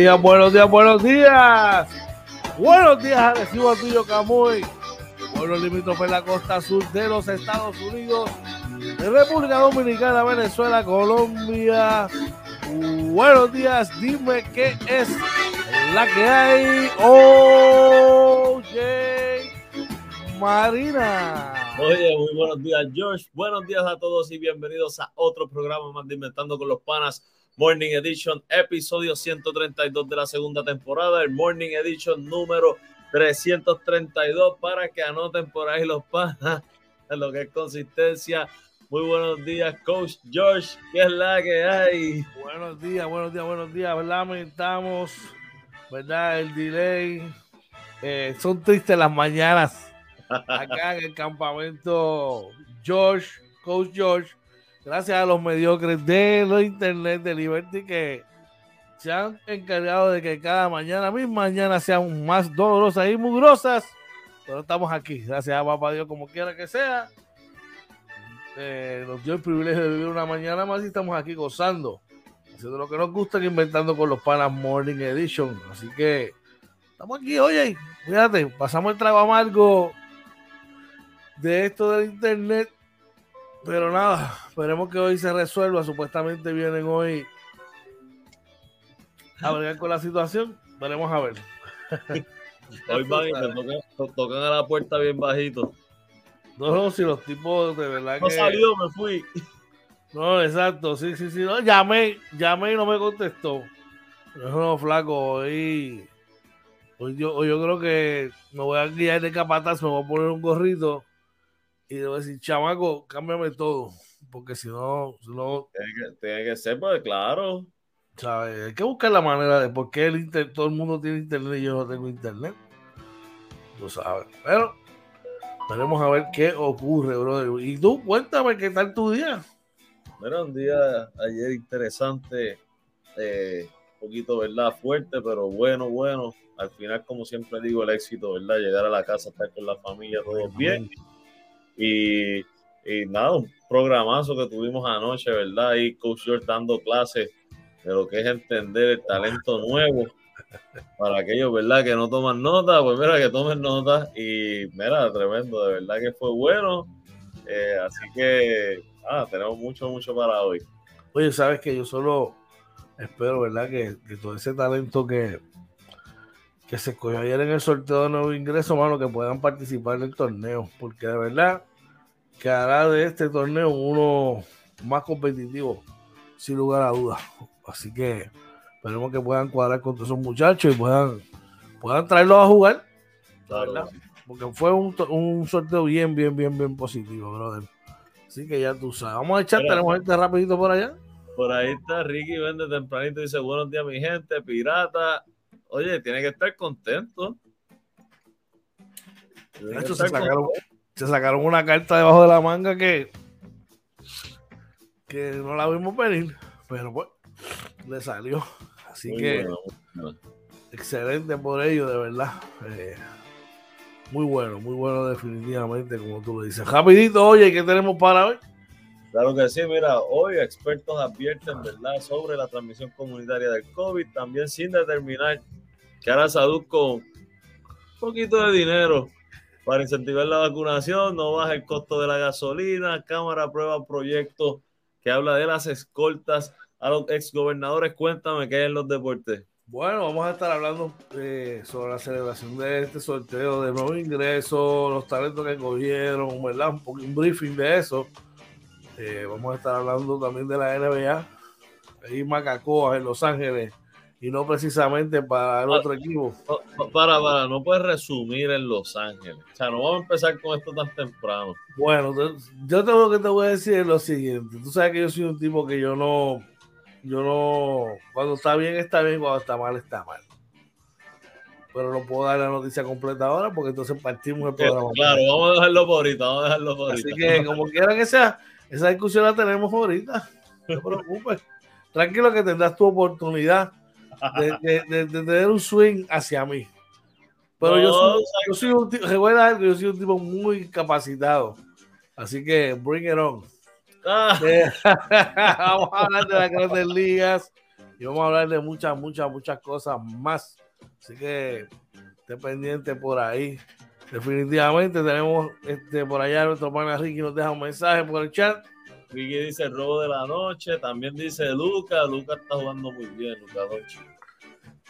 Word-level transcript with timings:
Días, 0.00 0.20
buenos 0.22 0.52
días, 0.52 0.70
buenos 0.70 1.02
días. 1.02 1.88
Buenos 2.56 3.02
días, 3.02 3.38
recibo 3.38 3.76
tuyo 3.76 4.02
Camuy. 4.04 4.64
Pueblo 5.34 5.58
limítrofe 5.58 6.04
en 6.04 6.10
la 6.10 6.22
costa 6.22 6.62
sur 6.62 6.82
de 6.92 7.06
los 7.06 7.28
Estados 7.28 7.76
Unidos, 7.82 8.30
República 8.98 9.58
Dominicana, 9.58 10.24
Venezuela, 10.24 10.82
Colombia. 10.84 12.08
Buenos 13.10 13.52
días, 13.52 13.90
dime 14.00 14.42
qué 14.54 14.74
es 14.88 15.10
la 15.94 16.06
que 16.06 16.24
hay. 16.24 16.90
Oye, 17.04 18.62
Marina. 20.38 21.76
Oye, 21.78 22.16
muy 22.16 22.34
buenos 22.34 22.62
días, 22.62 22.86
George. 22.94 23.26
Buenos 23.34 23.66
días 23.66 23.84
a 23.86 23.98
todos 23.98 24.30
y 24.32 24.38
bienvenidos 24.38 24.98
a 24.98 25.12
otro 25.14 25.46
programa 25.46 25.92
más 25.92 26.08
de 26.08 26.14
Inventando 26.14 26.58
con 26.58 26.68
los 26.68 26.80
Panas 26.80 27.22
Morning 27.60 27.90
Edition, 27.90 28.42
episodio 28.48 29.14
132 29.14 30.08
de 30.08 30.16
la 30.16 30.24
segunda 30.24 30.64
temporada, 30.64 31.22
el 31.22 31.28
Morning 31.28 31.68
Edition 31.72 32.24
número 32.24 32.78
332 33.12 34.56
para 34.58 34.88
que 34.88 35.02
anoten 35.02 35.50
por 35.50 35.68
ahí 35.68 35.84
los 35.84 36.02
panas 36.04 36.62
en 37.10 37.20
lo 37.20 37.30
que 37.30 37.42
es 37.42 37.50
consistencia. 37.50 38.48
Muy 38.88 39.06
buenos 39.06 39.44
días, 39.44 39.76
Coach 39.84 40.14
George. 40.30 40.78
¿Qué 40.90 41.02
es 41.02 41.10
la 41.10 41.42
que 41.42 41.64
hay? 41.64 42.24
Buenos 42.42 42.80
días, 42.80 43.06
buenos 43.06 43.30
días, 43.30 43.44
buenos 43.44 43.74
días. 43.74 44.06
Lamentamos, 44.06 45.12
¿verdad? 45.90 46.40
El 46.40 46.54
delay. 46.54 47.34
Eh, 48.00 48.34
son 48.38 48.62
tristes 48.62 48.96
las 48.96 49.12
mañanas 49.12 49.92
acá 50.30 50.96
en 50.96 51.04
el 51.04 51.14
campamento 51.14 52.48
George, 52.82 53.28
Coach 53.62 53.90
George 53.92 54.39
gracias 54.90 55.22
a 55.22 55.24
los 55.24 55.40
mediocres 55.40 56.04
de 56.04 56.44
los 56.48 56.64
internet 56.64 57.22
de 57.22 57.32
Liberty 57.32 57.84
que 57.84 58.24
se 58.98 59.12
han 59.12 59.38
encargado 59.46 60.10
de 60.10 60.20
que 60.20 60.40
cada 60.40 60.68
mañana, 60.68 61.12
mis 61.12 61.28
mañanas 61.28 61.84
sean 61.84 62.26
más 62.26 62.52
dolorosas 62.56 63.08
y 63.08 63.16
mugrosas. 63.16 63.84
Pero 64.44 64.60
estamos 64.60 64.92
aquí, 64.92 65.18
gracias 65.18 65.56
a 65.56 65.64
papá 65.64 65.92
Dios, 65.92 66.08
como 66.08 66.26
quiera 66.26 66.56
que 66.56 66.66
sea. 66.66 67.08
Eh, 68.56 69.04
nos 69.06 69.22
dio 69.22 69.34
el 69.34 69.40
privilegio 69.40 69.84
de 69.84 69.90
vivir 69.90 70.08
una 70.08 70.26
mañana 70.26 70.66
más 70.66 70.82
y 70.82 70.86
estamos 70.86 71.16
aquí 71.16 71.34
gozando, 71.34 72.00
haciendo 72.52 72.76
lo 72.76 72.88
que 72.88 72.98
nos 72.98 73.12
gusta, 73.12 73.38
inventando 73.38 73.96
con 73.96 74.08
los 74.08 74.20
panas 74.20 74.50
Morning 74.50 74.96
Edition. 74.96 75.56
Así 75.70 75.88
que 75.96 76.32
estamos 76.90 77.20
aquí, 77.20 77.38
oye, 77.38 77.76
fíjate, 78.06 78.48
pasamos 78.48 78.90
el 78.90 78.98
trago 78.98 79.20
amargo 79.20 79.92
de 81.36 81.66
esto 81.66 81.92
del 81.92 82.10
internet 82.10 82.70
pero 83.64 83.90
nada, 83.90 84.38
esperemos 84.48 84.88
que 84.88 84.98
hoy 84.98 85.18
se 85.18 85.32
resuelva. 85.32 85.84
Supuestamente 85.84 86.52
vienen 86.52 86.86
hoy 86.86 87.26
a 89.40 89.52
ver 89.52 89.76
con 89.78 89.90
la 89.90 89.98
situación. 89.98 90.58
Veremos 90.78 91.12
a 91.12 91.20
ver. 91.20 91.34
Hoy 92.88 93.02
van 93.02 93.28
y 93.28 93.32
tocan, 93.32 94.12
tocan, 94.14 94.38
a 94.38 94.50
la 94.50 94.66
puerta 94.66 94.96
bien 94.98 95.18
bajito. 95.18 95.72
No, 96.56 96.72
no, 96.72 96.90
si 96.92 97.02
los 97.02 97.20
tipos 97.24 97.76
de 97.76 97.88
verdad 97.88 98.20
no 98.20 98.28
que. 98.28 98.36
No 98.36 98.42
salió, 98.42 98.76
me 98.76 98.88
fui. 98.90 99.24
No, 100.12 100.40
exacto, 100.40 100.96
sí, 100.96 101.16
sí, 101.16 101.30
sí. 101.30 101.40
No, 101.40 101.58
llamé, 101.60 102.18
llamé 102.38 102.72
y 102.72 102.76
no 102.76 102.86
me 102.86 102.96
contestó. 102.98 103.64
No, 104.36 104.78
flaco, 104.78 105.32
hoy, 105.32 106.08
hoy, 106.98 107.16
yo, 107.16 107.34
hoy 107.34 107.48
yo 107.48 107.60
creo 107.60 107.80
que 107.80 108.30
me 108.52 108.62
voy 108.62 108.78
a 108.78 108.86
guiar 108.86 109.20
de 109.20 109.32
capataz, 109.32 109.82
me 109.82 109.88
voy 109.88 110.04
a 110.04 110.06
poner 110.06 110.28
un 110.28 110.40
gorrito 110.40 111.04
y 111.90 111.96
le 111.96 112.06
voy 112.06 112.16
a 112.16 112.18
decir, 112.20 112.38
chamaco, 112.38 113.04
cámbiame 113.08 113.50
todo, 113.50 113.90
porque 114.30 114.54
si 114.54 114.68
no, 114.68 115.16
si 115.20 115.28
no 115.28 115.68
tiene, 116.20 116.44
que, 116.44 116.56
ser, 116.56 116.78
pues 116.78 117.02
claro. 117.02 117.66
¿sabes? 118.16 118.68
Hay 118.68 118.74
que 118.74 118.84
buscar 118.84 119.10
la 119.10 119.20
manera 119.20 119.58
de 119.58 119.70
por 119.70 119.90
qué 119.90 120.06
el 120.06 120.30
todo 120.52 120.66
el 120.66 120.72
mundo 120.72 121.00
tiene 121.00 121.18
internet 121.18 121.58
y 121.58 121.62
yo 121.62 121.74
no 121.74 121.88
tengo 121.88 122.08
internet. 122.08 122.54
Tú 123.76 123.88
sabes. 123.88 124.28
Pero 124.44 124.72
veremos 125.68 126.00
a 126.00 126.10
ver 126.10 126.26
qué 126.32 126.52
ocurre, 126.52 127.16
brother. 127.16 127.60
Y 127.60 127.76
tú, 127.76 128.00
cuéntame 128.04 128.56
qué 128.56 128.70
tal 128.70 128.94
tu 128.94 129.10
día. 129.10 129.42
Era 130.24 130.44
un 130.44 130.54
día 130.54 131.10
ayer 131.18 131.50
interesante, 131.50 132.56
eh, 133.16 133.68
un 133.94 134.08
poquito, 134.08 134.38
¿verdad? 134.38 134.76
Fuerte, 134.80 135.20
pero 135.20 135.48
bueno, 135.48 135.90
bueno. 135.90 136.32
Al 136.56 136.70
final, 136.70 137.04
como 137.04 137.24
siempre 137.24 137.60
digo, 137.60 137.82
el 137.82 137.90
éxito, 137.90 138.34
¿verdad? 138.34 138.58
Llegar 138.58 138.84
a 138.84 138.90
la 138.90 139.02
casa, 139.02 139.30
estar 139.30 139.50
con 139.52 139.66
la 139.66 139.76
familia, 139.76 140.20
todo 140.24 140.48
bien. 140.50 140.88
Y, 141.80 142.44
nada, 143.06 143.36
un 143.36 143.50
programazo 143.68 144.36
que 144.36 144.46
tuvimos 144.46 144.86
anoche, 144.86 145.30
¿verdad? 145.30 145.74
Y 145.76 145.94
Coach 145.94 146.24
George 146.24 146.44
dando 146.46 146.78
clases 146.80 147.30
de 147.82 147.92
lo 147.92 148.06
que 148.06 148.20
es 148.20 148.26
entender 148.26 148.90
el 148.90 149.06
talento 149.06 149.58
nuevo 149.58 150.06
para 150.98 151.20
aquellos, 151.20 151.52
¿verdad? 151.52 151.82
Que 151.82 151.94
no 151.94 152.10
toman 152.10 152.42
nota, 152.42 152.82
pues 152.82 152.98
mira, 152.98 153.16
que 153.16 153.30
tomen 153.30 153.62
nota. 153.62 154.10
Y 154.14 154.66
mira, 154.74 155.10
tremendo, 155.10 155.66
de 155.66 155.74
verdad 155.74 156.00
que 156.00 156.12
fue 156.12 156.30
bueno. 156.32 156.86
Eh, 157.46 157.76
así 157.82 158.04
que, 158.14 158.82
ah, 159.08 159.26
tenemos 159.30 159.56
mucho, 159.56 159.88
mucho 159.88 160.14
para 160.14 160.42
hoy. 160.42 160.60
Oye, 161.14 161.32
sabes 161.32 161.60
que 161.60 161.74
yo 161.74 161.86
solo 161.86 162.34
espero, 162.98 163.40
¿verdad? 163.40 163.70
Que, 163.70 163.96
todo 164.16 164.36
ese 164.36 164.52
talento 164.52 165.06
que, 165.06 165.40
que 166.68 166.76
se 166.76 166.90
escogió 166.90 167.20
ayer 167.20 167.40
en 167.40 167.48
el 167.48 167.60
sorteo 167.62 168.02
de 168.02 168.10
nuevo 168.10 168.34
ingreso, 168.34 168.76
mano, 168.76 168.98
que 168.98 169.08
puedan 169.08 169.40
participar 169.40 169.96
en 169.96 170.02
el 170.02 170.14
torneo, 170.14 170.68
porque 170.78 171.06
de 171.06 171.16
verdad 171.16 171.62
que 172.40 172.48
hará 172.48 172.88
de 172.88 173.04
este 173.04 173.28
torneo 173.28 173.68
uno 173.68 174.42
más 174.84 175.04
competitivo, 175.04 175.84
sin 176.36 176.56
lugar 176.56 176.82
a 176.82 176.90
dudas. 176.90 177.20
Así 177.66 177.92
que 177.92 178.30
esperemos 178.76 179.12
que 179.12 179.20
puedan 179.20 179.48
cuadrar 179.48 179.80
con 179.80 179.94
todos 179.94 180.08
esos 180.08 180.18
muchachos 180.18 180.74
y 180.74 180.76
puedan, 180.78 181.20
puedan 181.80 182.08
traerlos 182.08 182.38
a 182.38 182.46
jugar. 182.46 182.84
Porque 184.26 184.46
fue 184.54 184.72
un, 184.72 185.46
sorteo 185.46 185.84
bien, 185.84 186.14
bien, 186.14 186.34
bien, 186.34 186.56
bien 186.56 186.76
positivo, 186.76 187.32
brother. 187.32 187.68
Así 188.26 188.46
que 188.46 188.60
ya 188.60 188.74
tú 188.74 188.92
sabes. 188.92 189.16
Vamos 189.16 189.38
a 189.38 189.42
echar, 189.42 189.60
tenemos 189.60 189.94
gente 189.94 190.16
rapidito 190.16 190.56
por 190.56 190.70
allá. 190.70 190.94
Por 191.36 191.52
ahí 191.52 191.72
está 191.72 192.02
Ricky 192.02 192.38
Vende 192.38 192.68
tempranito, 192.68 193.20
dice 193.20 193.38
buenos 193.38 193.70
días 193.70 193.84
mi 193.84 194.00
gente, 194.00 194.40
pirata. 194.42 195.24
Oye, 195.68 196.00
tiene 196.00 196.20
que 196.20 196.28
estar 196.28 196.54
contento. 196.56 197.36
se, 199.52 199.94
sacaron, 199.94 200.48
se 201.00 201.06
sacaron 201.06 201.46
una 201.46 201.64
carta 201.64 201.96
debajo 201.96 202.20
de 202.20 202.28
la 202.28 202.42
manga 202.42 202.76
que, 202.76 203.10
que 205.08 205.30
no 205.30 205.56
la 205.56 205.66
vimos 205.66 205.96
venir, 205.96 206.36
pero 206.68 206.92
pues 206.92 207.08
le 207.88 208.02
salió. 208.02 208.44
Así 208.86 209.16
que 209.16 209.48
excelente 210.72 211.38
por 211.38 211.62
ello, 211.62 211.88
de 211.88 211.96
verdad. 211.96 212.32
Eh, 212.66 212.96
muy 214.10 214.26
bueno, 214.26 214.60
muy 214.60 214.74
bueno 214.74 215.06
definitivamente, 215.06 215.96
como 215.96 216.20
tú 216.20 216.38
lo 216.38 216.44
dices. 216.44 216.68
Rapidito, 216.68 217.26
oye, 217.26 217.50
¿qué 217.50 217.62
tenemos 217.62 217.96
para 217.96 218.26
hoy? 218.26 218.36
Claro 219.10 219.34
que 219.34 219.48
sí, 219.48 219.62
mira, 219.66 220.00
hoy 220.00 220.36
expertos 220.36 221.00
advierten, 221.00 221.62
¿verdad?, 221.62 221.98
sobre 222.02 222.36
la 222.36 222.46
transmisión 222.46 222.92
comunitaria 222.94 223.48
del 223.48 223.72
COVID, 223.72 224.06
también 224.12 224.50
sin 224.50 224.70
determinar 224.70 225.40
que 226.02 226.10
hará 226.10 226.28
salud 226.28 226.66
con 226.68 226.96
un 226.96 227.04
poquito 227.98 228.46
de 228.46 228.52
dinero 228.52 229.08
para 229.64 229.82
incentivar 229.82 230.26
la 230.26 230.38
vacunación, 230.38 231.16
no 231.16 231.32
baja 231.32 231.54
el 231.54 231.64
costo 231.64 232.00
de 232.00 232.06
la 232.06 232.18
gasolina, 232.18 233.04
Cámara 233.04 233.44
aprueba 233.44 233.86
proyecto 233.86 234.62
que 235.00 235.10
habla 235.10 235.36
de 235.36 235.46
las 235.46 235.66
escoltas 235.66 236.54
a 236.78 236.90
los 236.90 237.08
exgobernadores. 237.10 237.94
Cuéntame 237.94 238.48
qué 238.48 238.56
hay 238.56 238.62
en 238.64 238.74
los 238.74 238.88
deportes. 238.88 239.44
Bueno, 239.66 240.06
vamos 240.06 240.26
a 240.26 240.32
estar 240.32 240.50
hablando 240.50 240.92
eh, 241.14 241.62
sobre 241.64 241.92
la 241.92 241.98
celebración 241.98 242.58
de 242.58 242.82
este 242.82 242.98
sorteo 242.98 243.62
de 243.62 243.72
nuevos 243.72 243.96
ingresos, 243.96 244.92
los 244.92 245.06
talentos 245.06 245.46
que 245.46 245.56
cogieron, 245.56 246.42
¿verdad? 246.42 246.70
Un, 246.84 247.00
un 247.00 247.14
briefing 247.14 247.54
de 247.54 247.78
eso. 247.78 248.08
Eh, 248.98 249.24
vamos 249.28 249.54
a 249.54 249.56
estar 249.56 249.76
hablando 249.76 250.18
también 250.18 250.48
de 250.48 250.58
la 250.58 250.76
NBA. 250.76 251.28
Ahí 252.04 252.24
Macacoa 252.24 252.96
en 252.96 253.04
Los 253.04 253.22
Ángeles 253.22 253.72
y 254.22 254.30
no 254.30 254.46
precisamente 254.46 255.22
para 255.22 255.62
el 255.62 255.70
otro 255.70 255.94
equipo. 255.94 256.34
Para, 256.92 257.20
para, 257.20 257.48
no 257.48 257.64
puedes 257.64 257.82
resumir 257.82 258.50
en 258.50 258.68
Los 258.68 258.94
Ángeles. 258.94 259.38
O 259.52 259.56
sea, 259.56 259.70
no 259.70 259.82
vamos 259.82 260.00
a 260.00 260.02
empezar 260.02 260.40
con 260.40 260.58
esto 260.58 260.72
tan 260.72 260.94
temprano. 260.94 261.54
Bueno, 261.78 262.14
yo 262.66 262.84
tengo 262.84 263.10
que 263.10 263.18
te 263.18 263.28
voy 263.28 263.46
a 263.46 263.50
decir 263.50 263.86
lo 263.86 263.98
siguiente. 263.98 264.58
Tú 264.62 264.70
sabes 264.70 264.92
que 264.92 265.00
yo 265.00 265.08
soy 265.08 265.24
un 265.24 265.38
tipo 265.38 265.66
que 265.66 265.80
yo 265.80 265.96
no 265.96 266.44
yo 267.02 267.22
no, 267.22 267.86
cuando 268.12 268.34
está 268.34 268.56
bien 268.56 268.76
está 268.76 269.00
bien, 269.00 269.20
cuando 269.20 269.38
está 269.38 269.56
mal 269.56 269.76
está 269.76 270.04
mal. 270.04 270.20
Pero 271.72 271.90
no 271.90 272.04
puedo 272.04 272.24
dar 272.24 272.40
la 272.40 272.48
noticia 272.48 272.84
completa 272.84 273.26
ahora 273.26 273.50
porque 273.54 273.70
entonces 273.70 274.00
partimos 274.02 274.50
el 274.50 274.54
programa. 274.54 274.90
Claro, 274.92 275.22
vamos 275.28 275.50
a 275.50 275.52
dejarlo 275.54 275.86
por 275.86 275.96
ahorita, 275.96 276.26
vamos 276.26 276.42
a 276.42 276.44
dejarlo 276.44 276.76
por 276.76 276.90
ahorita. 276.90 277.08
Así 277.08 277.16
que 277.16 277.44
como 277.44 277.64
quiera 277.64 277.94
que 277.94 278.04
sea, 278.04 278.38
esa 278.68 278.88
discusión 278.88 279.24
la 279.24 279.34
tenemos 279.34 279.72
ahorita. 279.72 280.28
No 280.68 280.76
te 280.76 280.80
preocupes. 280.82 281.42
Tranquilo 281.92 282.32
que 282.32 282.42
tendrás 282.42 282.76
tu 282.76 282.84
oportunidad 282.84 283.72
de, 284.38 284.84
de, 284.88 285.06
tener 285.06 285.48
un 285.48 285.60
swing 285.60 286.04
hacia 286.08 286.44
mí. 286.44 286.66
Pero 287.58 287.78
yo, 287.78 287.92
soy, 287.92 288.24
yo 288.46 288.54
soy 288.54 288.70
un 288.70 288.88
tipo, 288.88 289.06
yo 289.06 289.74
soy 289.74 289.84
un 289.86 289.98
tipo 289.98 290.18
muy 290.18 290.68
capacitado. 290.68 291.56
Así 292.16 292.44
que 292.44 292.74
bring 292.74 293.04
it 293.04 293.18
on. 293.18 293.42
Ah. 294.04 294.38
vamos 295.58 295.88
a 295.92 296.04
hablar 296.04 296.26
de 296.26 296.34
las 296.34 296.50
grandes 296.50 296.86
ligas 296.86 297.52
y 297.98 298.06
vamos 298.06 298.20
a 298.20 298.26
hablar 298.26 298.48
de 298.48 298.60
muchas, 298.60 298.98
muchas, 298.98 299.30
muchas 299.30 299.60
cosas 299.60 299.98
más. 300.02 300.56
Así 300.98 301.16
que 301.16 301.66
esté 302.18 302.36
pendiente 302.36 302.94
por 302.94 303.18
ahí. 303.18 303.58
Definitivamente 304.10 305.02
tenemos 305.02 305.50
este, 305.66 306.04
por 306.04 306.20
allá 306.20 306.46
nuestro 306.46 306.72
pana 306.72 306.96
Ricky 306.96 307.20
nos 307.20 307.34
deja 307.34 307.50
un 307.50 307.60
mensaje 307.60 308.04
por 308.04 308.22
el 308.22 308.30
chat. 308.30 308.66
Ricky 309.10 309.38
dice 309.46 309.68
robo 309.68 310.00
de 310.00 310.08
la 310.08 310.26
noche. 310.26 310.78
También 310.78 311.14
dice 311.14 311.44
Luca. 311.50 312.04
Luca 312.04 312.34
está 312.34 312.56
jugando 312.56 312.90
muy 312.90 313.06
bien, 313.06 313.38
Luca 313.40 313.66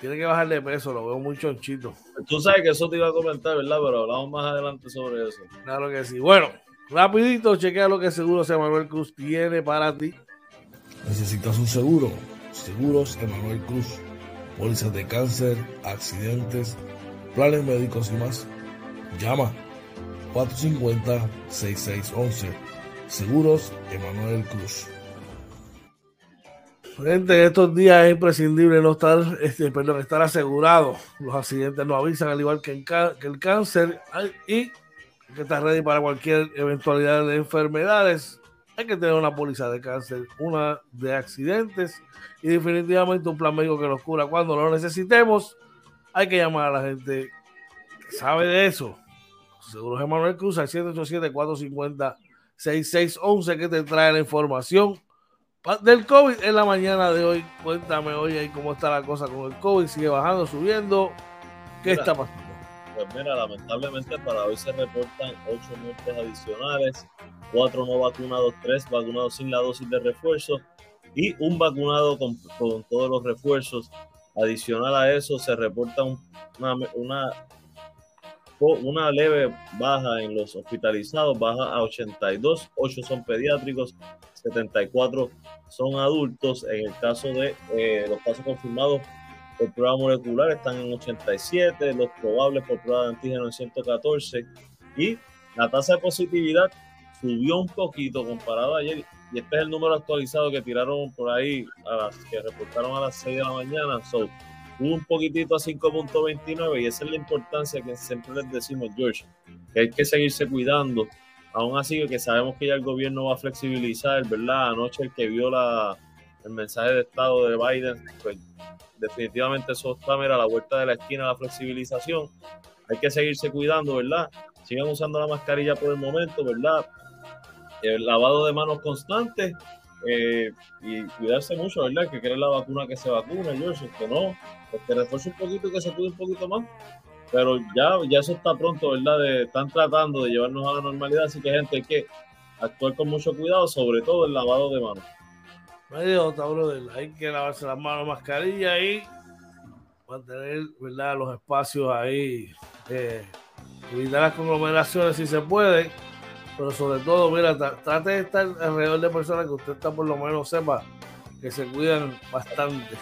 Tiene 0.01 0.17
que 0.17 0.25
bajarle 0.25 0.63
peso, 0.63 0.93
lo 0.93 1.07
veo 1.07 1.19
muy 1.19 1.37
chonchito. 1.37 1.93
Tú 2.27 2.41
sabes 2.41 2.63
que 2.63 2.71
eso 2.71 2.89
te 2.89 2.97
iba 2.97 3.09
a 3.09 3.13
comentar, 3.13 3.57
¿verdad? 3.57 3.79
Pero 3.85 4.03
hablamos 4.03 4.31
más 4.31 4.47
adelante 4.47 4.89
sobre 4.89 5.29
eso. 5.29 5.43
Claro 5.65 5.91
que 5.91 6.05
sí. 6.05 6.19
Bueno, 6.19 6.49
Rapidito, 6.91 7.55
chequea 7.55 7.87
lo 7.87 8.01
que 8.01 8.11
Seguros 8.11 8.51
Emanuel 8.51 8.89
Cruz 8.89 9.15
tiene 9.15 9.63
para 9.63 9.97
ti. 9.97 10.13
Necesitas 11.07 11.57
un 11.59 11.69
seguro. 11.69 12.11
Seguros 12.51 13.17
Emanuel 13.23 13.61
Cruz. 13.61 14.01
Pólizas 14.59 14.93
de 14.93 15.07
cáncer, 15.07 15.57
accidentes, 15.85 16.77
planes 17.37 17.65
médicos 17.65 18.11
y 18.11 18.15
más. 18.15 18.45
Llama 19.21 19.53
450-6611. 20.35 22.49
Seguros 23.07 23.73
Emanuel 23.93 24.45
Cruz. 24.47 24.89
Gente, 27.03 27.45
estos 27.45 27.75
días 27.75 28.05
es 28.05 28.13
imprescindible 28.13 28.83
no 28.83 28.93
estar, 28.93 29.39
este, 29.41 29.71
perdón, 29.71 30.01
estar 30.01 30.21
asegurado. 30.21 30.97
Los 31.19 31.35
accidentes 31.35 31.87
no 31.87 31.97
avisan, 31.97 32.29
al 32.29 32.41
igual 32.41 32.61
que, 32.61 32.73
el 32.73 32.85
cáncer. 33.39 34.03
Y 34.47 34.71
que 35.35 35.43
estar 35.43 35.63
ready 35.63 35.81
para 35.81 36.01
cualquier 36.01 36.51
eventualidad 36.57 37.27
de 37.27 37.37
enfermedades. 37.37 38.39
Hay 38.77 38.87
que 38.87 38.97
tener 38.97 39.15
una 39.15 39.35
póliza 39.35 39.71
de 39.71 39.81
cáncer, 39.81 40.27
una 40.39 40.81
de 40.93 41.15
accidentes 41.15 42.03
y 42.43 42.49
definitivamente 42.49 43.29
un 43.29 43.39
plan 43.39 43.55
médico 43.55 43.81
que 43.81 43.89
nos 43.89 44.03
cura 44.03 44.27
cuando 44.27 44.57
lo 44.57 44.71
necesitemos. 44.71 45.57
Hay 46.13 46.29
que 46.29 46.37
llamar 46.37 46.69
a 46.69 46.73
la 46.81 46.83
gente 46.83 47.31
que 48.09 48.17
sabe 48.17 48.47
de 48.47 48.67
eso. 48.67 48.99
Seguros 49.71 50.03
Emanuel 50.03 50.37
Cruz 50.37 50.59
al 50.59 50.69
787-450-6611 50.69 53.59
que 53.59 53.69
te 53.69 53.83
trae 53.85 54.13
la 54.13 54.19
información 54.19 55.01
del 55.83 56.07
COVID 56.07 56.43
en 56.43 56.55
la 56.55 56.65
mañana 56.65 57.13
de 57.13 57.23
hoy. 57.23 57.45
Cuéntame 57.63 58.15
hoy 58.15 58.49
cómo 58.55 58.73
está 58.73 58.89
la 58.91 59.03
cosa 59.03 59.27
con 59.27 59.53
el 59.53 59.59
COVID. 59.59 59.87
Sigue 59.87 60.09
bajando, 60.09 60.47
subiendo. 60.47 61.13
¿Qué 61.83 61.93
está 61.93 62.15
pasando? 62.15 62.43
Pues 62.95 63.15
mira, 63.15 63.35
lamentablemente 63.35 64.19
para 64.21 64.45
hoy 64.45 64.57
se 64.57 64.73
reportan 64.73 65.35
ocho 65.47 65.77
muertes 65.83 66.17
adicionales, 66.17 67.07
cuatro 67.53 67.85
no 67.87 67.99
vacunados, 67.99 68.55
tres 68.63 68.89
vacunados 68.91 69.35
sin 69.35 69.51
la 69.51 69.59
dosis 69.59 69.89
de 69.89 69.99
refuerzo 70.01 70.61
y 71.15 71.35
un 71.43 71.59
vacunado 71.59 72.19
con, 72.19 72.39
todos 72.89 73.11
los 73.11 73.23
refuerzos. 73.23 73.91
Adicional 74.37 74.95
a 74.95 75.13
eso 75.13 75.39
se 75.39 75.55
reporta 75.57 76.05
una, 76.05 76.75
una, 76.95 77.31
una 78.61 79.11
leve 79.11 79.55
baja 79.79 80.23
en 80.23 80.35
los 80.35 80.55
hospitalizados, 80.57 81.39
baja 81.39 81.65
a 81.65 81.83
82, 81.83 82.71
8 82.77 83.03
son 83.03 83.25
pediátricos, 83.25 83.95
74 84.35 85.31
son 85.71 85.97
adultos. 85.97 86.65
En 86.65 86.89
el 86.89 86.99
caso 87.01 87.29
de 87.29 87.55
eh, 87.73 88.07
los 88.09 88.21
casos 88.21 88.45
confirmados, 88.45 89.01
por 89.59 89.73
prueba 89.73 89.97
molecular 89.97 90.51
están 90.53 90.77
en 90.77 90.93
87, 90.93 91.93
los 91.95 92.09
probables 92.21 92.65
por 92.67 92.81
prueba 92.81 93.03
de 93.03 93.09
antígeno 93.11 93.45
en 93.45 93.53
114 93.53 94.47
y 94.97 95.19
la 95.55 95.69
tasa 95.71 95.97
de 95.97 96.01
positividad 96.01 96.71
subió 97.21 97.59
un 97.59 97.67
poquito 97.67 98.25
comparado 98.25 98.77
ayer 98.77 99.05
y 99.33 99.39
este 99.39 99.57
es 99.57 99.63
el 99.63 99.71
número 99.71 99.95
actualizado 99.95 100.51
que 100.51 100.63
tiraron 100.63 101.13
por 101.13 101.31
ahí, 101.31 101.67
que 102.31 102.41
reportaron 102.41 102.97
a 102.97 103.01
las 103.01 103.17
6 103.17 103.37
de 103.37 103.43
la 103.43 103.53
mañana. 103.53 104.05
So, 104.11 104.29
un 104.81 105.05
poquitito 105.05 105.55
a 105.55 105.59
5.29 105.59 106.83
y 106.83 106.87
esa 106.87 107.05
es 107.05 107.11
la 107.11 107.17
importancia 107.17 107.83
que 107.83 107.97
siempre 107.97 108.35
les 108.35 108.51
decimos, 108.51 108.89
George, 108.97 109.25
que 109.73 109.81
hay 109.81 109.91
que 109.91 110.05
seguirse 110.05 110.49
cuidando. 110.49 111.07
Aún 111.53 111.79
así, 111.79 112.07
que 112.07 112.19
sabemos 112.19 112.57
que 112.57 112.69
ya 112.69 112.75
el 112.75 112.83
gobierno 112.83 113.25
va 113.25 113.35
a 113.35 113.39
flexibilizar, 113.39 114.27
¿verdad? 114.27 114.71
Anoche 114.71 115.03
el 115.03 115.13
que 115.13 115.27
vio 115.27 115.51
la, 115.51 115.97
el 116.45 116.53
mensaje 116.53 116.93
de 116.93 117.01
estado 117.01 117.49
de 117.49 117.57
Biden, 117.57 118.05
pues 118.23 118.39
definitivamente 118.99 119.73
eso 119.73 119.97
está 119.99 120.15
a 120.15 120.17
la 120.17 120.47
vuelta 120.47 120.79
de 120.79 120.87
la 120.87 120.93
esquina 120.93 121.27
la 121.27 121.37
flexibilización. 121.37 122.29
Hay 122.89 122.99
que 122.99 123.11
seguirse 123.11 123.51
cuidando, 123.51 123.97
¿verdad? 123.97 124.31
Sigan 124.65 124.89
usando 124.89 125.19
la 125.19 125.27
mascarilla 125.27 125.75
por 125.75 125.91
el 125.91 125.97
momento, 125.97 126.45
¿verdad? 126.45 126.87
El 127.83 128.05
lavado 128.05 128.47
de 128.47 128.53
manos 128.53 128.81
constante 128.81 129.55
eh, 130.07 130.51
y 130.83 131.03
cuidarse 131.05 131.57
mucho, 131.57 131.83
¿verdad? 131.83 132.11
Que 132.11 132.21
quiere 132.21 132.37
la 132.37 132.49
vacuna 132.49 132.87
que 132.87 132.97
se 132.97 133.11
vacune, 133.11 133.57
George, 133.57 133.91
que 133.99 134.07
no, 134.07 134.37
pues 134.71 134.83
que 134.87 134.95
refuerce 134.95 135.31
un 135.31 135.37
poquito 135.37 135.71
que 135.71 135.81
se 135.81 135.93
cuide 135.93 136.11
un 136.11 136.17
poquito 136.17 136.49
más. 136.49 136.65
Pero 137.33 137.59
ya, 137.77 137.99
ya 138.09 138.19
eso 138.19 138.33
está 138.33 138.55
pronto, 138.55 138.91
¿verdad? 138.91 139.19
De, 139.19 139.43
están 139.45 139.69
tratando 139.69 140.25
de 140.25 140.31
llevarnos 140.31 140.67
a 140.67 140.75
la 140.75 140.81
normalidad, 140.83 141.25
así 141.25 141.41
que 141.41 141.51
gente 141.51 141.77
hay 141.77 141.83
que 141.83 142.07
actuar 142.61 142.95
con 142.97 143.09
mucho 143.09 143.35
cuidado, 143.35 143.69
sobre 143.69 144.03
todo 144.03 144.27
el 144.27 144.35
lavado 144.35 144.71
de 144.71 144.81
manos. 144.81 145.05
Otra, 146.21 146.47
brother. 146.47 146.83
Hay 146.95 147.13
que 147.15 147.31
lavarse 147.31 147.67
las 147.67 147.79
manos, 147.79 148.07
mascarilla 148.07 148.79
y 148.79 149.03
mantener 150.09 150.63
¿verdad? 150.81 151.17
los 151.17 151.35
espacios 151.35 151.93
ahí, 151.93 152.51
eh, 152.89 153.25
evitar 153.93 154.23
las 154.23 154.35
conglomeraciones 154.35 155.17
si 155.17 155.27
se 155.27 155.41
puede, 155.41 155.91
pero 156.57 156.71
sobre 156.73 157.01
todo, 157.01 157.31
mira, 157.31 157.57
trate 157.83 158.11
de 158.11 158.21
estar 158.21 158.47
alrededor 158.61 159.01
de 159.01 159.11
personas 159.11 159.47
que 159.47 159.53
usted 159.53 159.73
está 159.73 159.91
por 159.91 160.07
lo 160.07 160.17
menos 160.17 160.49
sepa 160.49 160.83
que 161.41 161.51
se 161.51 161.65
cuidan 161.67 162.19
bastante, 162.31 162.97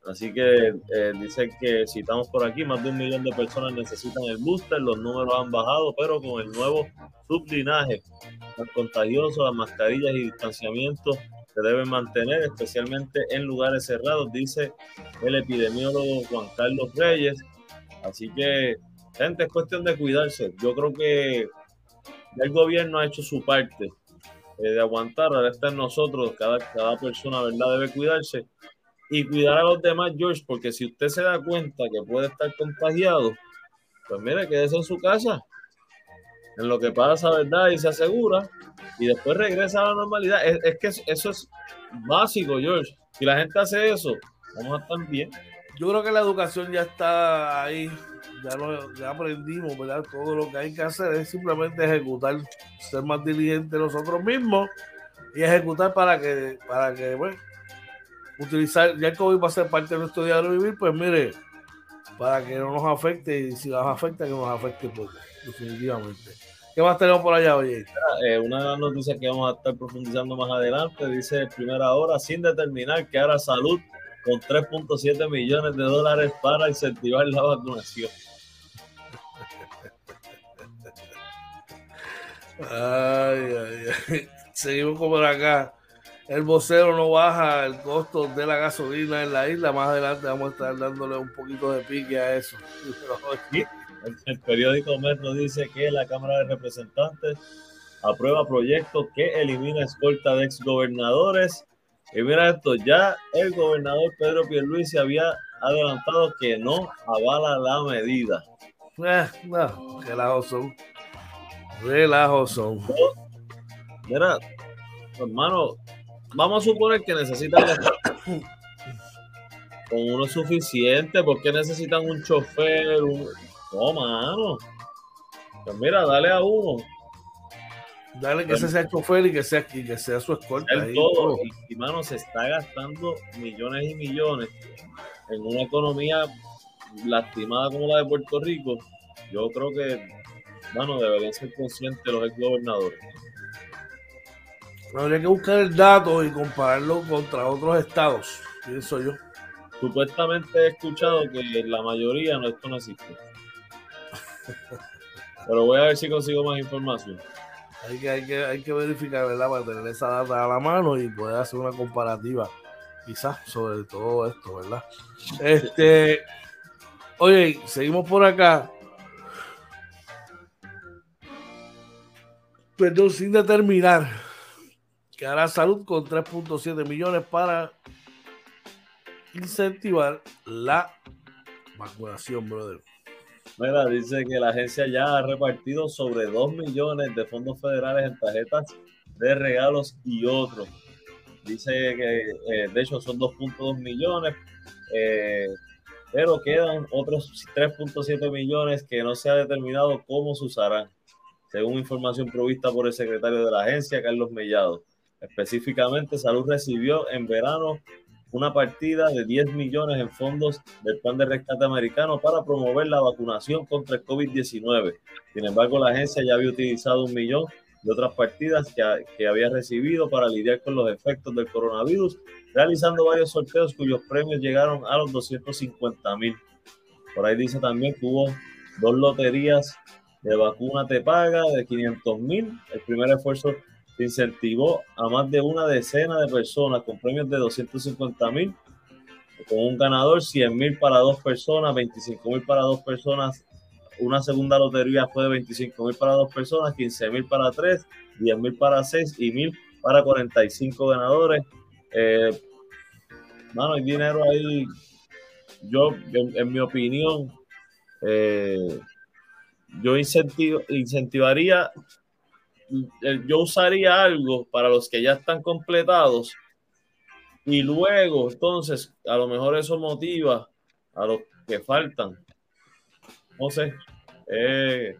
Así 0.07 0.33
que 0.33 0.69
eh, 0.69 1.13
dicen 1.19 1.51
que 1.59 1.85
si 1.85 1.99
estamos 1.99 2.29
por 2.29 2.43
aquí, 2.43 2.63
más 2.65 2.83
de 2.83 2.89
un 2.89 2.97
millón 2.97 3.23
de 3.23 3.31
personas 3.31 3.73
necesitan 3.73 4.23
el 4.23 4.37
booster, 4.37 4.79
los 4.79 4.97
números 4.97 5.33
han 5.37 5.51
bajado, 5.51 5.93
pero 5.97 6.19
con 6.19 6.41
el 6.41 6.51
nuevo 6.51 6.87
sublinaje, 7.27 8.01
los 8.57 8.67
contagiosos, 8.71 9.37
las 9.45 9.53
mascarillas 9.53 10.15
y 10.15 10.23
distanciamientos 10.23 11.17
se 11.53 11.61
deben 11.61 11.89
mantener, 11.89 12.41
especialmente 12.43 13.19
en 13.29 13.43
lugares 13.43 13.85
cerrados, 13.85 14.31
dice 14.31 14.71
el 15.21 15.35
epidemiólogo 15.35 16.23
Juan 16.29 16.47
Carlos 16.55 16.89
Reyes. 16.95 17.37
Así 18.03 18.29
que, 18.29 18.77
gente, 19.15 19.43
es 19.43 19.49
cuestión 19.51 19.83
de 19.83 19.97
cuidarse. 19.97 20.53
Yo 20.61 20.73
creo 20.73 20.93
que 20.93 21.47
el 22.41 22.51
gobierno 22.51 22.99
ha 22.99 23.05
hecho 23.05 23.21
su 23.21 23.43
parte 23.43 23.85
eh, 24.57 24.69
de 24.69 24.79
aguantar, 24.79 25.27
ahora 25.33 25.49
está 25.49 25.69
en 25.69 25.77
nosotros, 25.77 26.33
cada, 26.37 26.57
cada 26.57 26.97
persona, 26.97 27.41
¿verdad?, 27.41 27.79
debe 27.79 27.91
cuidarse 27.91 28.45
y 29.09 29.23
cuidar 29.25 29.57
a 29.57 29.63
los 29.63 29.81
demás, 29.81 30.13
George, 30.17 30.43
porque 30.45 30.71
si 30.71 30.85
usted 30.85 31.07
se 31.07 31.23
da 31.23 31.43
cuenta 31.43 31.83
que 31.91 32.07
puede 32.07 32.27
estar 32.27 32.55
contagiado, 32.55 33.33
pues 34.07 34.21
mire, 34.21 34.47
quédese 34.47 34.75
en 34.75 34.83
su 34.83 34.97
casa, 34.97 35.41
en 36.57 36.67
lo 36.67 36.79
que 36.79 36.91
pasa, 36.91 37.29
¿verdad? 37.31 37.69
Y 37.69 37.77
se 37.77 37.87
asegura, 37.87 38.49
y 38.99 39.07
después 39.07 39.37
regresa 39.37 39.81
a 39.81 39.85
la 39.85 39.95
normalidad. 39.95 40.45
Es, 40.45 40.77
que 40.77 40.87
eso 41.11 41.29
es 41.29 41.49
básico, 42.07 42.59
George. 42.59 42.95
Si 43.11 43.25
la 43.25 43.37
gente 43.37 43.59
hace 43.59 43.91
eso, 43.91 44.13
vamos 44.55 44.79
a 44.79 44.83
estar 44.83 45.07
bien. 45.07 45.31
Yo 45.79 45.89
creo 45.89 46.03
que 46.03 46.11
la 46.11 46.19
educación 46.19 46.71
ya 46.71 46.81
está 46.81 47.63
ahí, 47.63 47.89
ya, 48.43 48.55
lo, 48.57 48.93
ya 48.93 49.11
aprendimos, 49.11 49.77
¿verdad? 49.77 50.03
Todo 50.11 50.35
lo 50.35 50.51
que 50.51 50.57
hay 50.57 50.73
que 50.73 50.81
hacer 50.81 51.13
es 51.13 51.29
simplemente 51.29 51.83
ejecutar, 51.83 52.37
ser 52.79 53.03
más 53.03 53.23
diligentes 53.23 53.79
nosotros 53.79 54.23
mismos 54.23 54.69
y 55.35 55.43
ejecutar 55.43 55.93
para 55.93 56.19
que, 56.19 56.57
para 56.67 56.93
que, 56.93 57.15
bueno, 57.15 57.37
utilizar, 58.39 58.97
ya 58.97 59.11
que 59.11 59.23
hoy 59.23 59.37
va 59.37 59.47
a 59.47 59.51
ser 59.51 59.67
parte 59.67 59.95
de 59.95 60.01
nuestro 60.01 60.25
diario 60.25 60.51
vivir, 60.51 60.77
pues 60.77 60.93
mire, 60.93 61.31
para 62.17 62.45
que 62.45 62.57
no 62.57 62.71
nos 62.73 62.83
afecte 62.83 63.39
y 63.39 63.55
si 63.55 63.69
nos 63.69 63.85
afecta, 63.85 64.25
que 64.25 64.31
nos 64.31 64.47
afecte 64.47 64.89
pues, 64.89 65.09
definitivamente. 65.45 66.31
¿Qué 66.75 66.81
más 66.81 66.97
tenemos 66.97 67.21
por 67.21 67.33
allá, 67.33 67.57
oye? 67.57 67.85
Eh, 68.25 68.39
una 68.39 68.59
de 68.59 68.65
las 68.69 68.79
noticias 68.79 69.17
que 69.19 69.27
vamos 69.27 69.51
a 69.51 69.57
estar 69.57 69.75
profundizando 69.75 70.35
más 70.37 70.49
adelante, 70.49 71.07
dice 71.07 71.47
primera 71.55 71.93
hora, 71.93 72.19
sin 72.19 72.41
determinar 72.41 73.09
que 73.09 73.19
ahora 73.19 73.37
salud 73.37 73.79
con 74.29 74.41
3.7 74.41 75.29
millones 75.29 75.75
de 75.75 75.83
dólares 75.83 76.31
para 76.41 76.69
incentivar 76.69 77.27
la 77.27 77.41
vacunación. 77.41 78.09
Ay, 82.69 83.55
ay, 83.57 83.85
ay. 84.09 84.29
Seguimos 84.53 84.99
por 84.99 85.25
acá 85.25 85.73
el 86.29 86.43
vocero 86.43 86.95
no 86.95 87.09
baja 87.09 87.65
el 87.65 87.81
costo 87.81 88.27
de 88.27 88.45
la 88.45 88.55
gasolina 88.55 89.23
en 89.23 89.33
la 89.33 89.49
isla. 89.49 89.71
Más 89.71 89.89
adelante 89.89 90.27
vamos 90.27 90.49
a 90.49 90.51
estar 90.51 90.77
dándole 90.77 91.17
un 91.17 91.33
poquito 91.33 91.71
de 91.71 91.81
pique 91.81 92.19
a 92.19 92.35
eso. 92.35 92.55
El, 94.25 94.39
periódico 94.39 94.97
Metro 94.99 95.33
dice 95.33 95.67
que 95.73 95.89
la 95.89 96.05
Cámara 96.05 96.37
de 96.37 96.43
Representantes 96.45 97.35
aprueba 98.03 98.47
proyecto 98.47 99.09
que 99.15 99.41
elimina 99.41 99.83
escolta 99.83 100.35
de 100.35 100.45
exgobernadores. 100.45 101.65
Y 102.13 102.21
mira 102.23 102.49
esto, 102.49 102.75
ya 102.75 103.15
el 103.33 103.51
gobernador 103.51 104.11
Pedro 104.17 104.43
Pierluisi 104.47 104.97
había 104.97 105.31
adelantado 105.61 106.33
que 106.39 106.57
no 106.57 106.89
avala 107.05 107.59
la 107.59 107.83
medida. 107.83 108.43
Eh, 109.05 109.27
no, 109.45 110.01
relajo 110.01 110.41
son. 110.41 110.75
Relajo 111.83 112.47
son. 112.47 112.81
Mira, 114.07 114.37
hermano, 115.19 115.75
vamos 116.33 116.63
a 116.63 116.69
suponer 116.69 117.01
que 117.01 117.13
necesitan 117.13 117.63
con 119.89 119.99
uno 119.99 120.25
suficiente, 120.25 121.23
porque 121.23 121.51
necesitan 121.51 122.09
un 122.09 122.23
chofer? 122.23 123.01
Un... 123.03 123.27
No, 123.73 123.93
mano. 123.93 124.57
Pues 125.63 125.77
mira, 125.77 126.05
dale 126.05 126.31
a 126.31 126.41
uno. 126.41 126.83
Dale 128.21 128.45
que 128.45 128.53
ese 128.53 128.67
sea 128.67 128.81
el 128.81 128.89
chofer 128.89 129.25
y 129.25 129.31
que 129.31 129.43
sea, 129.43 129.65
que 129.65 129.97
sea 129.97 130.19
su 130.19 130.33
escolta. 130.33 130.73
todo. 130.93 131.37
Y, 131.69 131.75
mano, 131.75 132.03
se 132.03 132.15
está 132.15 132.47
gastando 132.47 133.15
millones 133.37 133.89
y 133.89 133.95
millones 133.95 134.49
en 135.29 135.41
una 135.41 135.61
economía 135.61 136.25
lastimada 137.05 137.69
como 137.69 137.87
la 137.87 138.03
de 138.03 138.05
Puerto 138.05 138.39
Rico. 138.41 138.77
Yo 139.31 139.47
creo 139.49 139.71
que, 139.71 140.09
mano, 140.75 140.99
deberían 140.99 141.33
ser 141.33 141.53
conscientes 141.55 142.01
los 142.05 142.27
ex 142.27 142.39
gobernadores. 142.39 142.99
Habría 144.95 145.21
que 145.21 145.27
buscar 145.27 145.59
el 145.59 145.75
dato 145.75 146.23
y 146.23 146.31
compararlo 146.31 147.03
contra 147.07 147.45
otros 147.47 147.77
estados, 147.85 148.41
pienso 148.65 148.99
yo. 148.99 149.13
Supuestamente 149.79 150.59
he 150.59 150.67
escuchado 150.69 151.21
que 151.31 151.43
la 151.43 151.81
mayoría 151.81 152.37
no, 152.37 152.49
esto 152.49 152.67
no 152.67 152.77
existe. 152.77 153.15
Pero 155.47 155.65
voy 155.65 155.79
a 155.79 155.83
ver 155.83 155.97
si 155.97 156.09
consigo 156.09 156.43
más 156.43 156.59
información. 156.59 157.19
Hay 157.87 157.97
que, 157.99 158.09
hay 158.09 158.25
que, 158.25 158.45
hay 158.45 158.61
que 158.61 158.73
verificar, 158.73 159.25
¿verdad? 159.25 159.49
Para 159.49 159.65
tener 159.65 159.87
esa 159.87 160.07
data 160.07 160.43
a 160.43 160.47
la 160.47 160.59
mano 160.59 160.99
y 160.99 161.07
poder 161.09 161.37
hacer 161.37 161.59
una 161.59 161.75
comparativa, 161.75 162.49
quizás, 163.05 163.39
sobre 163.45 163.83
todo 163.85 164.27
esto, 164.27 164.55
¿verdad? 164.55 164.83
Este, 165.39 166.19
oye, 167.17 167.59
seguimos 167.65 168.07
por 168.07 168.25
acá. 168.25 168.69
Perdón, 172.75 173.09
sin 173.09 173.31
determinar 173.31 174.09
que 175.19 175.25
hará 175.25 175.49
salud 175.49 175.83
con 175.83 176.05
3.7 176.05 176.87
millones 176.87 177.25
para 177.25 177.73
incentivar 179.33 180.21
la 180.45 180.93
vacunación, 181.77 182.49
brother. 182.49 182.81
Mira, 183.59 183.85
dice 183.87 184.23
que 184.23 184.39
la 184.39 184.49
agencia 184.51 184.87
ya 184.87 185.17
ha 185.17 185.21
repartido 185.21 185.89
sobre 185.89 186.27
2 186.27 186.53
millones 186.53 187.13
de 187.13 187.25
fondos 187.25 187.59
federales 187.59 188.05
en 188.09 188.17
tarjetas 188.17 188.73
de 189.17 189.35
regalos 189.35 189.97
y 190.05 190.25
otros. 190.25 190.69
Dice 191.43 191.71
que 191.71 192.21
eh, 192.21 192.67
de 192.73 192.81
hecho 192.81 193.01
son 193.01 193.19
2.2 193.19 193.79
millones, 193.79 194.33
eh, 194.95 195.49
pero 196.13 196.39
quedan 196.39 196.87
otros 196.91 197.45
3.7 197.53 198.31
millones 198.31 198.83
que 198.83 199.03
no 199.03 199.13
se 199.13 199.29
ha 199.29 199.35
determinado 199.35 200.05
cómo 200.07 200.35
se 200.35 200.45
usarán, 200.45 200.89
según 201.51 201.79
información 201.79 202.31
provista 202.31 202.71
por 202.71 202.87
el 202.87 202.93
secretario 202.93 203.43
de 203.43 203.51
la 203.51 203.63
agencia, 203.63 204.01
Carlos 204.01 204.31
Mellado. 204.31 204.83
Específicamente, 205.19 206.17
Salud 206.17 206.47
recibió 206.47 207.09
en 207.11 207.27
verano 207.27 207.79
una 208.31 208.53
partida 208.53 209.09
de 209.09 209.25
10 209.25 209.53
millones 209.53 209.99
en 209.99 210.09
fondos 210.09 210.61
del 210.83 210.99
Plan 210.99 211.17
de 211.17 211.25
Rescate 211.25 211.65
Americano 211.65 212.19
para 212.19 212.43
promover 212.43 212.87
la 212.87 213.01
vacunación 213.01 213.65
contra 213.65 213.97
el 213.97 214.05
COVID-19. 214.05 214.95
Sin 215.33 215.45
embargo, 215.45 215.79
la 215.79 215.91
agencia 215.91 216.23
ya 216.23 216.35
había 216.35 216.49
utilizado 216.49 217.05
un 217.05 217.13
millón 217.13 217.45
de 217.81 217.91
otras 217.91 218.13
partidas 218.13 218.73
que, 218.73 218.83
que, 219.17 219.27
había 219.27 219.49
recibido 219.49 220.09
para 220.09 220.27
lidiar 220.27 220.61
con 220.61 220.75
los 220.75 220.91
efectos 220.91 221.33
del 221.33 221.47
coronavirus, 221.47 222.19
realizando 222.53 223.05
varios 223.05 223.31
sorteos 223.31 223.73
cuyos 223.73 224.01
premios 224.09 224.41
llegaron 224.41 224.85
a 224.85 224.97
los 224.97 225.11
250 225.11 226.17
mil. 226.17 226.35
Por 227.15 227.25
ahí 227.25 227.35
dice 227.35 227.59
también 227.59 227.93
que 227.93 228.05
hubo 228.05 228.33
dos 228.81 228.95
loterías 228.95 229.77
de 230.21 230.35
vacuna 230.35 230.85
te 230.85 231.01
paga 231.01 231.43
de 231.55 231.65
500 231.65 232.19
mil. 232.19 232.51
El 232.73 232.81
primer 232.81 233.09
esfuerzo 233.09 233.53
incentivó 234.03 234.81
a 234.95 235.09
más 235.09 235.29
de 235.29 235.41
una 235.41 235.67
decena 235.67 236.19
de 236.21 236.31
personas 236.31 236.83
con 236.83 236.99
premios 236.99 237.29
de 237.29 237.37
250 237.37 238.31
mil, 238.31 238.53
con 239.47 239.59
un 239.59 239.77
ganador 239.77 240.21
100 240.21 240.55
mil 240.55 240.77
para 240.77 240.99
dos 240.99 241.21
personas, 241.21 241.73
25 241.75 242.29
mil 242.29 242.45
para 242.45 242.61
dos 242.61 242.81
personas. 242.81 243.45
Una 243.99 244.21
segunda 244.21 244.57
lotería 244.57 245.07
fue 245.07 245.23
de 245.23 245.29
25 245.29 245.85
mil 245.85 245.95
para 245.95 246.13
dos 246.13 246.33
personas, 246.33 246.73
15 246.75 247.09
mil 247.09 247.25
para 247.25 247.51
tres, 247.51 247.85
10 248.19 248.37
mil 248.37 248.57
para 248.57 248.83
seis 248.83 249.15
y 249.17 249.31
mil 249.31 249.57
para 249.81 250.03
45 250.03 250.87
ganadores. 250.87 251.43
Eh, 251.93 252.29
mano, 253.53 253.73
hay 253.73 253.83
dinero 253.83 254.21
ahí 254.23 254.65
yo, 255.63 255.91
en, 256.13 256.51
mi 256.51 256.59
opinión, 256.59 257.31
eh, 258.01 258.79
yo 259.81 259.97
incentivaría, 259.97 261.65
eh, 261.65 261.69
yo 263.27 263.39
usaría 263.39 264.01
algo 264.01 264.45
para 264.45 264.69
los 264.69 264.89
que 264.89 265.01
ya 265.01 265.13
están 265.13 265.41
completados 265.41 266.35
y 267.45 267.63
luego, 267.63 268.29
entonces, 268.31 268.93
a 269.07 269.17
lo 269.17 269.27
mejor 269.27 269.57
eso 269.57 269.79
motiva 269.79 270.47
a 270.93 271.05
los 271.05 271.21
que 271.47 271.59
faltan. 271.59 272.23
No 273.39 273.49
sé, 273.49 273.73
es 274.27 274.95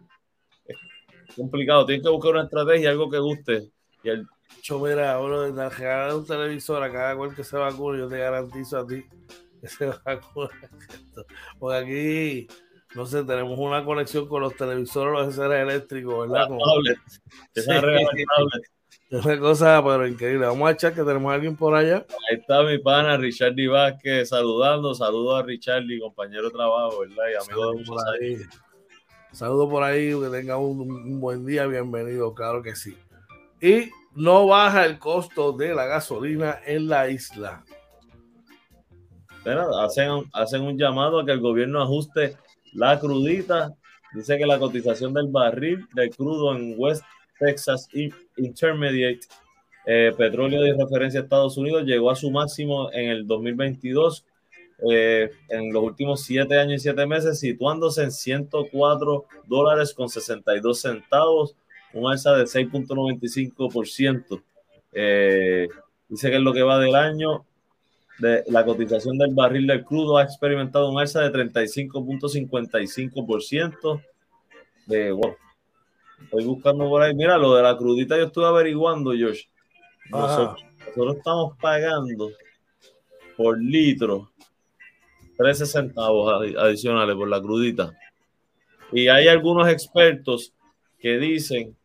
complicado. 1.36 1.86
Tienes 1.86 2.04
que 2.04 2.10
buscar 2.10 2.32
una 2.32 2.44
estrategia, 2.44 2.90
algo 2.90 3.08
que 3.08 3.18
guste. 3.18 3.70
Y 4.02 4.08
el... 4.08 4.26
Yo, 4.62 4.80
mira, 4.80 5.20
uno 5.20 5.42
de 5.42 5.68
regalar 5.68 6.14
un 6.14 6.26
televisor 6.26 6.82
a 6.82 6.90
cada 6.90 7.16
cual 7.16 7.34
que 7.36 7.44
se 7.44 7.56
vacune, 7.56 8.00
yo 8.00 8.08
te 8.08 8.18
garantizo 8.18 8.78
a 8.78 8.86
ti 8.86 9.04
que 9.60 9.68
se 9.68 9.86
vacune. 10.04 10.50
Porque 11.58 11.78
aquí, 11.78 12.48
no 12.94 13.06
sé, 13.06 13.24
tenemos 13.24 13.58
una 13.58 13.84
conexión 13.84 14.26
con 14.26 14.42
los 14.42 14.56
televisores, 14.56 15.26
los 15.26 15.34
seres 15.34 15.62
eléctricos, 15.62 16.28
¿verdad? 16.28 16.48
Como... 16.48 16.64
Es 19.10 19.24
una 19.24 19.40
cosa, 19.40 19.82
pero 19.82 20.06
increíble. 20.06 20.46
Vamos 20.46 20.68
a 20.68 20.72
echar 20.72 20.94
que 20.94 21.02
tenemos 21.02 21.32
a 21.32 21.34
alguien 21.34 21.56
por 21.56 21.74
allá. 21.74 22.06
Ahí 22.30 22.38
está 22.38 22.62
mi 22.62 22.78
pana 22.78 23.16
Richard 23.16 23.56
Vázquez 23.68 24.28
saludando. 24.28 24.94
Saludos 24.94 25.40
a 25.40 25.42
Richard, 25.44 25.82
compañero 26.00 26.44
de 26.44 26.50
trabajo, 26.50 27.00
¿verdad? 27.00 27.24
Y 27.32 27.50
amigo 27.50 27.72
de 27.72 27.84
por 27.84 27.98
ahí. 28.08 28.36
Saludos 29.32 29.68
por 29.68 29.82
ahí, 29.82 30.10
que 30.10 30.28
tenga 30.28 30.58
un, 30.58 31.20
buen 31.20 31.44
día, 31.44 31.66
bienvenido, 31.66 32.32
claro 32.34 32.62
que 32.62 32.76
sí. 32.76 32.96
Y 33.60 33.90
no 34.14 34.46
baja 34.46 34.86
el 34.86 35.00
costo 35.00 35.52
de 35.52 35.74
la 35.74 35.86
gasolina 35.86 36.60
en 36.64 36.88
la 36.88 37.08
isla. 37.08 37.64
hacen, 39.84 40.30
hacen 40.32 40.62
un 40.62 40.78
llamado 40.78 41.18
a 41.18 41.26
que 41.26 41.32
el 41.32 41.40
gobierno 41.40 41.82
ajuste 41.82 42.36
la 42.72 42.98
crudita. 42.98 43.74
Dice 44.14 44.38
que 44.38 44.46
la 44.46 44.58
cotización 44.58 45.14
del 45.14 45.28
barril 45.28 45.86
de 45.94 46.10
crudo 46.10 46.56
en 46.56 46.74
West 46.76 47.04
Texas 47.38 47.88
Intermediate, 48.36 49.20
eh, 49.86 50.12
petróleo 50.16 50.62
de 50.62 50.74
referencia 50.74 51.20
a 51.20 51.22
Estados 51.22 51.56
Unidos, 51.56 51.84
llegó 51.84 52.10
a 52.10 52.16
su 52.16 52.30
máximo 52.30 52.92
en 52.92 53.08
el 53.08 53.26
2022, 53.26 54.24
eh, 54.90 55.30
en 55.48 55.72
los 55.72 55.82
últimos 55.82 56.22
siete 56.22 56.58
años 56.58 56.80
y 56.80 56.84
siete 56.84 57.06
meses, 57.06 57.38
situándose 57.40 58.02
en 58.02 58.12
104 58.12 59.24
dólares 59.46 59.94
con 59.94 60.08
62 60.08 60.80
centavos, 60.80 61.56
un 61.92 62.10
alza 62.10 62.32
de 62.34 62.44
6.95%. 62.46 64.42
Eh, 64.92 65.68
dice 66.08 66.30
que 66.30 66.36
es 66.36 66.42
lo 66.42 66.52
que 66.52 66.62
va 66.62 66.78
del 66.78 66.94
año, 66.94 67.46
de, 68.18 68.44
la 68.48 68.64
cotización 68.64 69.18
del 69.18 69.34
barril 69.34 69.66
del 69.66 69.84
crudo 69.84 70.16
ha 70.18 70.24
experimentado 70.24 70.90
un 70.90 70.98
alza 70.98 71.20
de 71.22 71.32
35.55%. 71.32 74.02
De, 74.86 75.12
wow, 75.12 75.36
Estoy 76.22 76.44
buscando 76.44 76.88
por 76.88 77.02
ahí. 77.02 77.14
Mira, 77.14 77.38
lo 77.38 77.54
de 77.54 77.62
la 77.62 77.76
crudita 77.76 78.16
yo 78.16 78.24
estuve 78.24 78.46
averiguando, 78.46 79.10
Josh. 79.10 79.44
Nosotros, 80.10 81.16
estamos 81.16 81.56
pagando 81.60 82.30
por 83.36 83.60
litro 83.60 84.32
13 85.36 85.66
centavos 85.66 86.42
adicionales 86.58 87.16
por 87.16 87.28
la 87.28 87.40
crudita. 87.40 87.92
Y 88.92 89.08
hay 89.08 89.28
algunos 89.28 89.68
expertos 89.68 90.52
que 90.98 91.18
dicen 91.18 91.76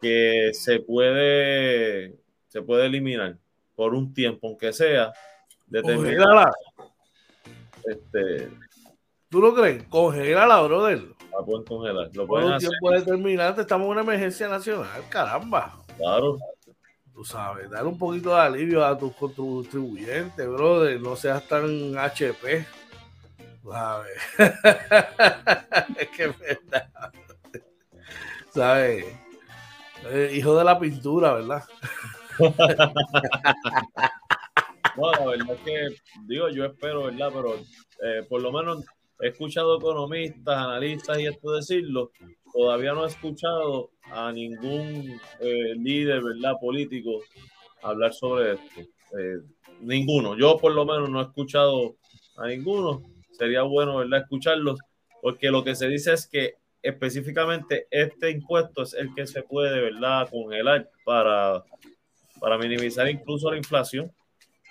que 0.00 0.50
se 0.52 0.80
puede, 0.80 2.14
se 2.48 2.62
puede 2.62 2.86
eliminar 2.86 3.38
por 3.74 3.94
un 3.94 4.12
tiempo, 4.12 4.48
aunque 4.48 4.72
sea 4.72 5.12
determinada. 5.72 6.52
Este, 7.84 8.50
¿Tú 9.28 9.40
lo 9.40 9.54
crees? 9.54 9.84
Congela 9.84 10.60
brother. 10.60 11.02
La 11.32 11.44
pueden 11.44 11.64
congelar. 11.64 12.10
Lo 12.12 12.26
pueden 12.26 12.52
hacer. 12.52 12.68
tiempo 12.68 12.90
determinante, 12.90 13.62
estamos 13.62 13.86
en 13.86 13.92
una 13.92 14.02
emergencia 14.02 14.48
nacional, 14.48 15.02
caramba. 15.08 15.78
Claro. 15.96 16.38
Tú 17.14 17.24
sabes, 17.24 17.70
dar 17.70 17.86
un 17.86 17.98
poquito 17.98 18.34
de 18.34 18.40
alivio 18.40 18.84
a 18.84 18.96
tus 18.96 19.14
contribuyentes, 19.14 20.46
brother. 20.48 21.00
No 21.00 21.16
seas 21.16 21.46
tan 21.48 21.96
HP. 21.96 22.66
¿Sabes? 23.64 24.18
es 25.98 26.08
que 26.08 26.24
es 26.24 26.38
verdad. 26.38 27.12
¿Sabes? 28.50 29.06
Eh, 30.10 30.32
hijo 30.34 30.56
de 30.56 30.64
la 30.64 30.78
pintura, 30.78 31.34
¿verdad? 31.34 31.64
no, 34.96 35.12
la 35.12 35.24
verdad 35.26 35.56
es 35.56 35.60
que, 35.60 35.88
digo, 36.26 36.48
yo 36.50 36.64
espero, 36.64 37.04
¿verdad? 37.04 37.30
Pero 37.32 37.54
eh, 37.56 38.24
por 38.28 38.42
lo 38.42 38.52
menos 38.52 38.84
he 39.20 39.28
escuchado 39.28 39.78
economistas, 39.78 40.56
analistas 40.56 41.18
y 41.18 41.26
esto 41.26 41.52
decirlo, 41.52 42.10
todavía 42.52 42.92
no 42.92 43.04
he 43.04 43.08
escuchado 43.08 43.90
a 44.10 44.32
ningún 44.32 45.20
eh, 45.40 45.74
líder, 45.76 46.22
¿verdad?, 46.22 46.54
político 46.60 47.22
hablar 47.82 48.12
sobre 48.12 48.54
esto. 48.54 48.80
Eh, 49.18 49.38
ninguno. 49.80 50.36
Yo 50.36 50.58
por 50.58 50.72
lo 50.72 50.84
menos 50.84 51.08
no 51.08 51.20
he 51.20 51.24
escuchado 51.24 51.96
a 52.36 52.46
ninguno. 52.48 53.02
Sería 53.30 53.62
bueno, 53.62 53.98
¿verdad?, 53.98 54.22
escucharlos, 54.22 54.78
porque 55.20 55.50
lo 55.50 55.64
que 55.64 55.74
se 55.74 55.88
dice 55.88 56.12
es 56.12 56.26
que 56.26 56.54
específicamente 56.82 57.86
este 57.90 58.30
impuesto 58.30 58.82
es 58.82 58.94
el 58.94 59.14
que 59.14 59.26
se 59.26 59.42
puede, 59.42 59.80
¿verdad?, 59.80 60.28
congelar 60.30 60.90
para, 61.04 61.62
para 62.40 62.58
minimizar 62.58 63.08
incluso 63.08 63.50
la 63.50 63.56
inflación. 63.56 64.12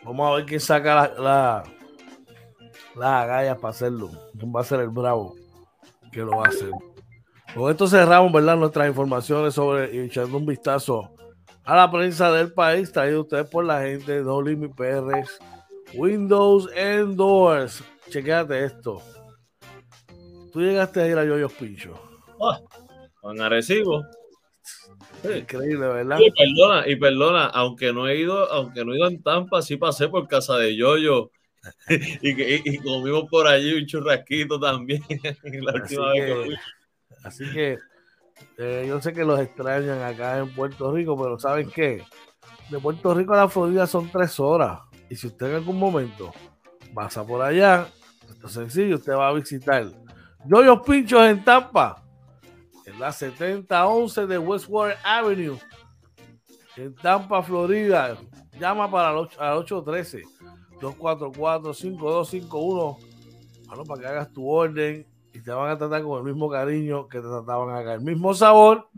Vamos 0.03 0.31
a 0.31 0.35
ver 0.35 0.45
quién 0.45 0.59
saca 0.59 1.11
la 1.17 1.63
las 2.95 3.23
agallas 3.23 3.57
para 3.57 3.69
hacerlo. 3.69 4.09
Va 4.55 4.61
a 4.61 4.65
ser 4.65 4.81
el 4.81 4.89
bravo 4.89 5.35
que 6.11 6.21
lo 6.21 6.37
va 6.37 6.45
a 6.45 6.49
hacer. 6.49 6.71
Con 7.55 7.69
esto 7.69 7.87
cerramos, 7.87 8.31
¿verdad? 8.31 8.57
Nuestras 8.57 8.87
informaciones 8.87 9.53
sobre 9.53 9.93
y 9.93 9.99
echando 9.99 10.37
un 10.37 10.45
vistazo 10.45 11.13
a 11.63 11.75
la 11.75 11.91
prensa 11.91 12.31
del 12.31 12.53
país, 12.53 12.91
traído 12.91 13.21
ustedes 13.21 13.49
por 13.49 13.65
la 13.65 13.81
gente 13.81 14.13
de 14.13 14.23
No 14.23 14.41
Limit 14.41 14.73
PRs, 14.75 15.39
Windows 15.93 16.69
and 16.75 17.15
Doors. 17.15 17.83
Chequéate 18.09 18.65
esto. 18.65 19.01
Tú 20.51 20.61
llegaste 20.61 21.01
a 21.01 21.07
ir 21.07 21.17
a 21.17 21.25
Yoyos 21.25 21.53
Pincho. 21.53 21.93
Ah, 22.41 22.59
con 23.21 23.39
Arecibo. 23.39 24.01
Increíble, 25.23 25.88
¿verdad? 25.88 26.19
Y 26.19 26.31
perdona, 26.31 26.88
y 26.88 26.95
perdona, 26.95 27.45
aunque 27.47 27.93
no 27.93 28.07
he 28.07 28.17
ido, 28.19 28.51
aunque 28.51 28.84
no 28.84 28.93
he 28.93 28.97
ido 28.97 29.07
en 29.07 29.21
Tampa, 29.21 29.62
sí 29.62 29.77
pasé 29.77 30.07
por 30.07 30.27
casa 30.27 30.57
de 30.57 30.75
Yoyo 30.75 31.31
y, 32.21 32.77
comimos 32.79 33.25
por 33.29 33.47
allí 33.47 33.73
un 33.73 33.86
churrasquito 33.86 34.60
también 34.60 35.03
la 35.43 35.73
última 35.73 36.12
así 36.12 36.19
vez 36.19 36.47
que, 36.47 36.55
Así 37.23 37.51
que 37.51 37.77
eh, 38.57 38.86
yo 38.88 38.99
sé 39.01 39.13
que 39.13 39.23
los 39.23 39.39
extrañan 39.39 40.01
acá 40.01 40.39
en 40.39 40.49
Puerto 40.49 40.91
Rico, 40.91 41.15
pero 41.21 41.38
¿saben 41.38 41.69
qué? 41.69 42.03
De 42.69 42.79
Puerto 42.79 43.13
Rico 43.13 43.34
a 43.34 43.38
la 43.38 43.49
Florida 43.49 43.86
son 43.86 44.10
tres 44.10 44.39
horas. 44.39 44.79
Y 45.10 45.15
si 45.15 45.27
usted 45.27 45.47
en 45.47 45.55
algún 45.55 45.77
momento 45.77 46.34
pasa 46.93 47.25
por 47.25 47.41
allá, 47.41 47.88
esto 48.27 48.47
es 48.47 48.53
sencillo, 48.53 48.95
usted 48.95 49.13
va 49.13 49.27
a 49.27 49.34
visitar 49.34 49.86
Yoyos 50.45 50.81
Pinchos 50.86 51.21
en 51.27 51.43
Tampa, 51.43 52.00
en 52.86 53.00
la 53.00 53.12
7011 53.12 54.28
de 54.28 54.38
Westwater 54.38 54.98
Avenue, 55.04 55.58
en 56.78 56.96
Tampa, 56.96 57.44
Florida. 57.44 58.17
Llama 58.60 58.91
para 58.91 59.12
el 59.12 59.17
813 59.17 60.24
244-5251. 60.82 62.98
Bueno, 63.67 63.84
para 63.86 64.02
que 64.02 64.08
hagas 64.08 64.34
tu 64.34 64.50
orden 64.50 65.06
y 65.34 65.39
te 65.39 65.52
van 65.52 65.70
a 65.70 65.78
tratar 65.78 66.04
con 66.04 66.17
el 66.17 66.26
mismo 66.26 66.50
cariño 66.50 67.08
que 67.08 67.20
te 67.20 67.28
trataban 67.28 67.74
acá. 67.76 67.94
El 67.94 68.02
mismo 68.02 68.34
sabor 68.34 68.89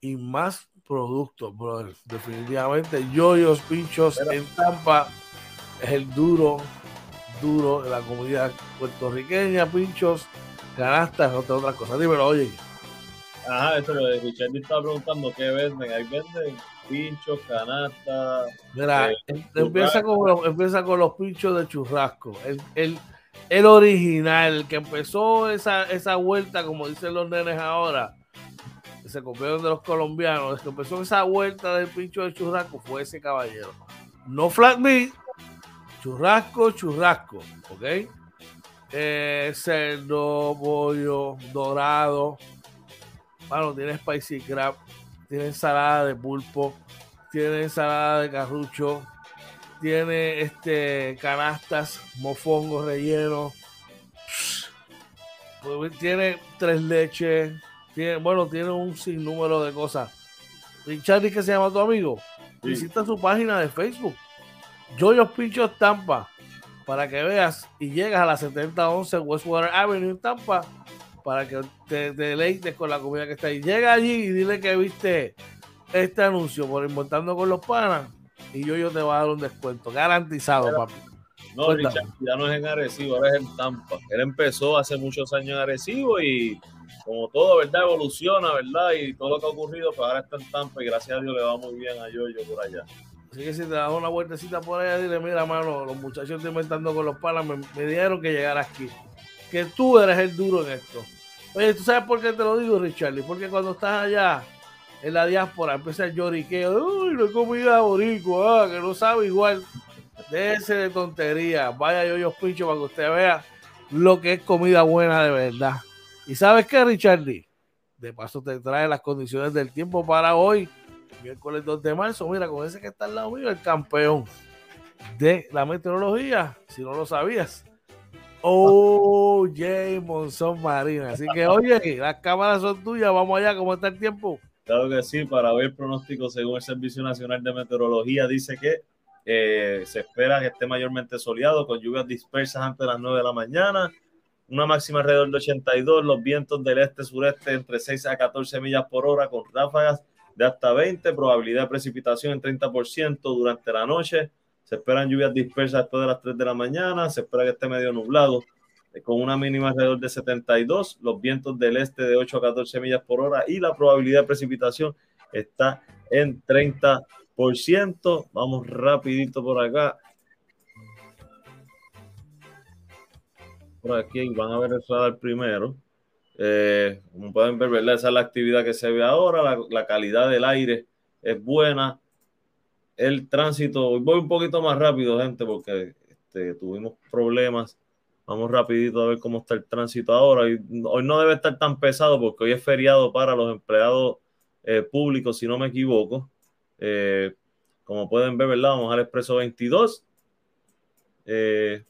y 0.00 0.16
más 0.16 0.70
productos, 0.86 1.54
brother. 1.56 1.96
Definitivamente, 2.04 3.04
Yoyos 3.12 3.60
Pinchos 3.62 4.20
en 4.30 4.44
Tampa 4.56 5.08
es 5.82 5.90
el 5.90 6.08
duro, 6.14 6.58
duro 7.42 7.82
de 7.82 7.90
la 7.90 8.00
comunidad 8.00 8.52
puertorriqueña. 8.78 9.66
Pinchos, 9.66 10.26
canastas, 10.76 11.34
otras 11.34 11.74
cosas. 11.74 12.00
Dímelo, 12.00 12.26
oye. 12.26 12.50
Ajá, 13.48 13.78
eso 13.78 13.94
lo 13.94 14.04
de 14.06 14.20
Richard 14.20 14.54
estaba 14.54 14.82
preguntando 14.82 15.32
qué 15.36 15.50
venden. 15.50 15.92
Ahí 15.92 16.04
venden 16.04 16.56
pinchos, 16.88 17.40
canastas. 17.48 18.50
Mira, 18.74 19.12
eh, 19.12 19.16
em, 19.28 19.44
empieza, 19.54 20.02
con 20.02 20.28
los, 20.28 20.46
empieza 20.46 20.84
con 20.84 20.98
los 20.98 21.14
pinchos 21.14 21.58
de 21.58 21.68
churrasco. 21.68 22.32
El, 22.74 22.98
el, 23.48 23.66
original, 23.66 24.54
el 24.54 24.66
que 24.66 24.76
empezó 24.76 25.50
esa, 25.50 25.84
esa 25.84 26.16
vuelta, 26.16 26.64
como 26.64 26.88
dicen 26.88 27.14
los 27.14 27.28
nenes 27.28 27.58
ahora, 27.58 28.14
que 29.02 29.08
se 29.08 29.22
copiaron 29.22 29.62
de 29.62 29.70
los 29.70 29.82
colombianos, 29.82 30.54
el 30.54 30.60
que 30.60 30.68
empezó 30.68 31.00
esa 31.00 31.22
vuelta 31.22 31.76
del 31.76 31.88
pincho 31.88 32.22
de 32.22 32.34
churrasco 32.34 32.80
fue 32.80 33.02
ese 33.02 33.20
caballero. 33.20 33.72
No 34.26 34.50
flat 34.50 34.78
meat, 34.78 35.10
churrasco, 36.02 36.72
churrasco, 36.72 37.38
¿ok? 37.70 38.08
Eh, 38.92 39.52
cerdo, 39.54 40.56
pollo, 40.60 41.36
dorado. 41.52 42.38
Bueno, 43.50 43.74
tiene 43.74 43.98
spicy 43.98 44.40
crab, 44.40 44.76
tiene 45.28 45.46
ensalada 45.46 46.04
de 46.06 46.14
pulpo, 46.14 46.72
tiene 47.32 47.64
ensalada 47.64 48.22
de 48.22 48.30
carrucho, 48.30 49.04
tiene 49.80 50.40
este 50.40 51.18
canastas, 51.20 52.00
mofongos 52.18 52.86
rellenos, 52.86 53.52
pues, 55.64 55.98
tiene 55.98 56.38
tres 56.60 56.80
leches, 56.80 57.60
tiene, 57.92 58.16
bueno, 58.16 58.46
tiene 58.46 58.70
un 58.70 58.96
sinnúmero 58.96 59.64
de 59.64 59.72
cosas. 59.72 60.12
Richard, 60.86 61.22
que 61.22 61.42
se 61.42 61.52
llama 61.52 61.70
tu 61.70 61.80
amigo? 61.80 62.20
Visita 62.62 63.04
su 63.04 63.18
página 63.20 63.58
de 63.58 63.68
Facebook, 63.68 64.14
Joyos 64.96 65.28
Pinchos 65.32 65.76
Tampa, 65.76 66.28
para 66.86 67.08
que 67.08 67.20
veas 67.24 67.68
y 67.80 67.90
llegas 67.90 68.20
a 68.20 68.26
la 68.26 68.36
7011 68.36 69.18
Westwater 69.18 69.70
Avenue 69.74 70.10
en 70.10 70.18
Tampa 70.18 70.62
para 71.22 71.48
que 71.48 71.60
te, 71.88 72.12
deleites 72.12 72.74
con 72.74 72.90
la 72.90 72.98
comida 72.98 73.26
que 73.26 73.32
está 73.32 73.48
ahí. 73.48 73.60
Llega 73.60 73.92
allí 73.92 74.12
y 74.12 74.30
dile 74.30 74.60
que 74.60 74.76
viste 74.76 75.34
este 75.92 76.22
anuncio 76.22 76.66
por 76.66 76.88
Inventando 76.88 77.36
con 77.36 77.48
los 77.48 77.64
Panas 77.64 78.08
y 78.52 78.64
yo, 78.64 78.76
yo 78.76 78.90
te 78.90 79.00
voy 79.00 79.14
a 79.14 79.18
dar 79.18 79.28
un 79.28 79.40
descuento 79.40 79.90
garantizado, 79.90 80.74
papi. 80.76 80.94
No, 81.56 81.74
Richard, 81.74 82.06
ya 82.20 82.36
no 82.36 82.50
es 82.50 82.58
en 82.58 82.66
Arecibo, 82.66 83.16
ahora 83.16 83.30
es 83.30 83.36
en 83.36 83.56
Tampa. 83.56 83.98
Él 84.10 84.20
empezó 84.20 84.78
hace 84.78 84.96
muchos 84.96 85.32
años 85.32 85.50
en 85.50 85.56
Arecibo 85.56 86.20
y 86.20 86.60
como 87.04 87.28
todo, 87.28 87.58
¿verdad? 87.58 87.82
Evoluciona, 87.82 88.52
¿verdad? 88.54 88.92
Y 88.92 89.14
todo 89.14 89.30
lo 89.30 89.40
que 89.40 89.46
ha 89.46 89.48
ocurrido, 89.48 89.90
pues 89.90 90.08
ahora 90.08 90.20
está 90.20 90.36
en 90.36 90.50
Tampa 90.50 90.82
y 90.82 90.86
gracias 90.86 91.18
a 91.18 91.20
Dios 91.20 91.34
le 91.34 91.42
va 91.42 91.56
muy 91.56 91.74
bien 91.74 91.98
a 92.00 92.08
yo 92.08 92.22
por 92.46 92.64
allá. 92.64 92.84
Así 93.32 93.42
que 93.42 93.52
si 93.52 93.60
te 93.60 93.68
das 93.68 93.90
una 93.90 94.08
vueltecita 94.08 94.60
por 94.60 94.80
allá, 94.80 94.98
dile, 94.98 95.20
mira, 95.20 95.44
mano, 95.46 95.84
los 95.84 95.96
muchachos 95.96 96.42
te 96.42 96.48
inventando 96.48 96.94
con 96.94 97.06
los 97.06 97.18
palas 97.18 97.44
me, 97.44 97.56
me 97.76 97.86
dieron 97.86 98.20
que 98.20 98.32
llegar 98.32 98.58
aquí. 98.58 98.88
Que 99.50 99.64
tú 99.64 99.98
eres 99.98 100.18
el 100.18 100.36
duro 100.36 100.66
en 100.66 100.72
esto. 100.72 101.04
Oye, 101.54 101.74
¿tú 101.74 101.82
sabes 101.82 102.04
por 102.04 102.20
qué 102.20 102.32
te 102.32 102.44
lo 102.44 102.58
digo, 102.58 102.78
Richard? 102.78 103.14
Porque 103.26 103.48
cuando 103.48 103.72
estás 103.72 104.04
allá 104.04 104.42
en 105.02 105.14
la 105.14 105.26
diáspora 105.26 105.74
empieza 105.74 106.04
el 106.04 106.14
lloriqueo, 106.14 106.84
uy, 106.84 107.14
no 107.14 107.32
comida 107.32 107.80
boricua, 107.80 108.64
ah, 108.64 108.68
que 108.68 108.78
no 108.78 108.94
sabe 108.94 109.26
igual. 109.26 109.64
Déjese 110.30 110.74
de 110.74 110.90
tontería. 110.90 111.70
Vaya 111.70 112.04
yo, 112.04 112.16
yo 112.16 112.30
pincho 112.32 112.66
para 112.66 112.78
que 112.78 112.84
usted 112.84 113.10
vea 113.10 113.44
lo 113.90 114.20
que 114.20 114.34
es 114.34 114.42
comida 114.42 114.82
buena 114.82 115.24
de 115.24 115.30
verdad. 115.30 115.76
¿Y 116.26 116.34
sabes 116.36 116.66
qué, 116.66 116.84
Richardy? 116.84 117.46
De 117.96 118.12
paso 118.12 118.42
te 118.42 118.60
trae 118.60 118.86
las 118.86 119.00
condiciones 119.00 119.52
del 119.52 119.72
tiempo 119.72 120.06
para 120.06 120.36
hoy, 120.36 120.68
miércoles 121.22 121.64
2 121.64 121.82
de 121.82 121.94
marzo. 121.94 122.28
Mira, 122.28 122.48
con 122.48 122.64
ese 122.64 122.80
que 122.80 122.86
está 122.86 123.06
al 123.06 123.14
lado 123.16 123.30
mío, 123.32 123.50
el 123.50 123.60
campeón 123.60 124.24
de 125.18 125.48
la 125.52 125.66
meteorología, 125.66 126.56
si 126.68 126.82
no 126.82 126.94
lo 126.94 127.04
sabías. 127.04 127.64
Oh, 128.42 129.46
J. 129.46 130.00
Monzón 130.00 130.62
Marina. 130.62 131.10
Así 131.10 131.26
que, 131.34 131.46
oye, 131.46 131.96
las 131.96 132.16
cámaras 132.16 132.62
son 132.62 132.82
tuyas. 132.82 133.12
Vamos 133.12 133.38
allá, 133.38 133.56
¿cómo 133.56 133.74
está 133.74 133.88
el 133.88 133.98
tiempo? 133.98 134.40
Claro 134.64 134.88
que 134.88 135.02
sí, 135.02 135.24
para 135.24 135.52
ver 135.52 135.74
pronóstico 135.74 136.30
según 136.30 136.56
el 136.56 136.62
Servicio 136.62 137.02
Nacional 137.02 137.42
de 137.42 137.52
Meteorología, 137.52 138.26
dice 138.26 138.56
que 138.56 138.82
eh, 139.24 139.82
se 139.84 140.00
espera 140.00 140.40
que 140.40 140.46
esté 140.46 140.66
mayormente 140.66 141.18
soleado 141.18 141.66
con 141.66 141.80
lluvias 141.80 142.06
dispersas 142.06 142.62
antes 142.62 142.78
de 142.78 142.86
las 142.86 143.00
9 143.00 143.18
de 143.18 143.24
la 143.24 143.32
mañana, 143.32 143.92
una 144.48 144.66
máxima 144.66 145.00
alrededor 145.00 145.30
de 145.30 145.36
82, 145.36 146.04
los 146.04 146.22
vientos 146.22 146.62
del 146.64 146.78
este-sureste 146.78 147.52
entre 147.52 147.78
6 147.78 148.06
a 148.06 148.16
14 148.16 148.60
millas 148.60 148.84
por 148.88 149.06
hora 149.06 149.28
con 149.28 149.42
ráfagas 149.52 150.02
de 150.34 150.44
hasta 150.44 150.72
20, 150.72 151.12
probabilidad 151.12 151.62
de 151.62 151.68
precipitación 151.68 152.32
en 152.32 152.40
30% 152.60 153.18
durante 153.22 153.72
la 153.72 153.86
noche, 153.86 154.30
se 154.70 154.76
esperan 154.76 155.08
lluvias 155.08 155.34
dispersas 155.34 155.82
después 155.82 156.02
de 156.02 156.06
las 156.06 156.22
3 156.22 156.38
de 156.38 156.44
la 156.44 156.54
mañana, 156.54 157.10
se 157.10 157.22
espera 157.22 157.42
que 157.42 157.50
esté 157.50 157.68
medio 157.68 157.92
nublado 157.92 158.44
eh, 158.94 159.02
con 159.02 159.20
una 159.20 159.36
mínima 159.36 159.70
alrededor 159.70 159.98
de 159.98 160.08
72, 160.08 160.98
los 161.02 161.20
vientos 161.20 161.58
del 161.58 161.76
este 161.76 162.04
de 162.04 162.14
8 162.14 162.36
a 162.36 162.40
14 162.40 162.80
millas 162.80 163.02
por 163.02 163.20
hora 163.20 163.42
y 163.48 163.58
la 163.58 163.74
probabilidad 163.74 164.20
de 164.20 164.26
precipitación 164.28 164.94
está 165.32 165.82
en 166.08 166.40
30%. 166.42 168.28
Vamos 168.32 168.66
rapidito 168.66 169.42
por 169.42 169.60
acá. 169.62 169.98
Por 173.82 173.98
aquí 173.98 174.28
van 174.28 174.52
a 174.52 174.58
ver 174.60 174.72
el 174.72 174.82
radar 174.88 175.18
primero. 175.18 175.74
Eh, 176.38 177.02
como 177.12 177.32
pueden 177.32 177.58
ver, 177.58 177.74
esa 177.90 178.08
es 178.08 178.14
la 178.14 178.20
actividad 178.20 178.64
que 178.64 178.72
se 178.72 178.90
ve 178.90 179.02
ahora. 179.02 179.58
La, 179.68 179.86
calidad 179.86 180.30
del 180.30 180.44
aire 180.44 180.86
es 181.22 181.42
buena. 181.42 181.99
El 183.00 183.30
tránsito, 183.30 183.98
voy 183.98 184.18
un 184.18 184.28
poquito 184.28 184.60
más 184.60 184.78
rápido, 184.78 185.18
gente, 185.20 185.46
porque 185.46 185.94
este, 186.06 186.52
tuvimos 186.56 186.98
problemas. 187.10 187.78
Vamos 188.26 188.50
rapidito 188.50 189.00
a 189.00 189.06
ver 189.06 189.18
cómo 189.18 189.38
está 189.38 189.54
el 189.54 189.64
tránsito 189.64 190.12
ahora. 190.12 190.42
Hoy, 190.42 191.02
no 191.02 191.18
debe 191.18 191.32
estar 191.32 191.58
tan 191.58 191.80
pesado 191.80 192.20
porque 192.20 192.44
hoy 192.44 192.52
es 192.52 192.62
feriado 192.62 193.10
para 193.10 193.34
los 193.34 193.52
empleados 193.52 194.18
eh, 194.64 194.82
públicos, 194.82 195.38
si 195.38 195.46
no 195.46 195.56
me 195.56 195.68
equivoco. 195.68 196.30
Eh, 196.78 197.34
como 197.84 198.06
pueden 198.06 198.36
ver, 198.36 198.48
¿verdad? 198.48 198.68
Vamos 198.68 198.92
al 198.92 199.00
expreso 199.00 199.36
22. 199.36 200.04
Eh, 201.24 201.82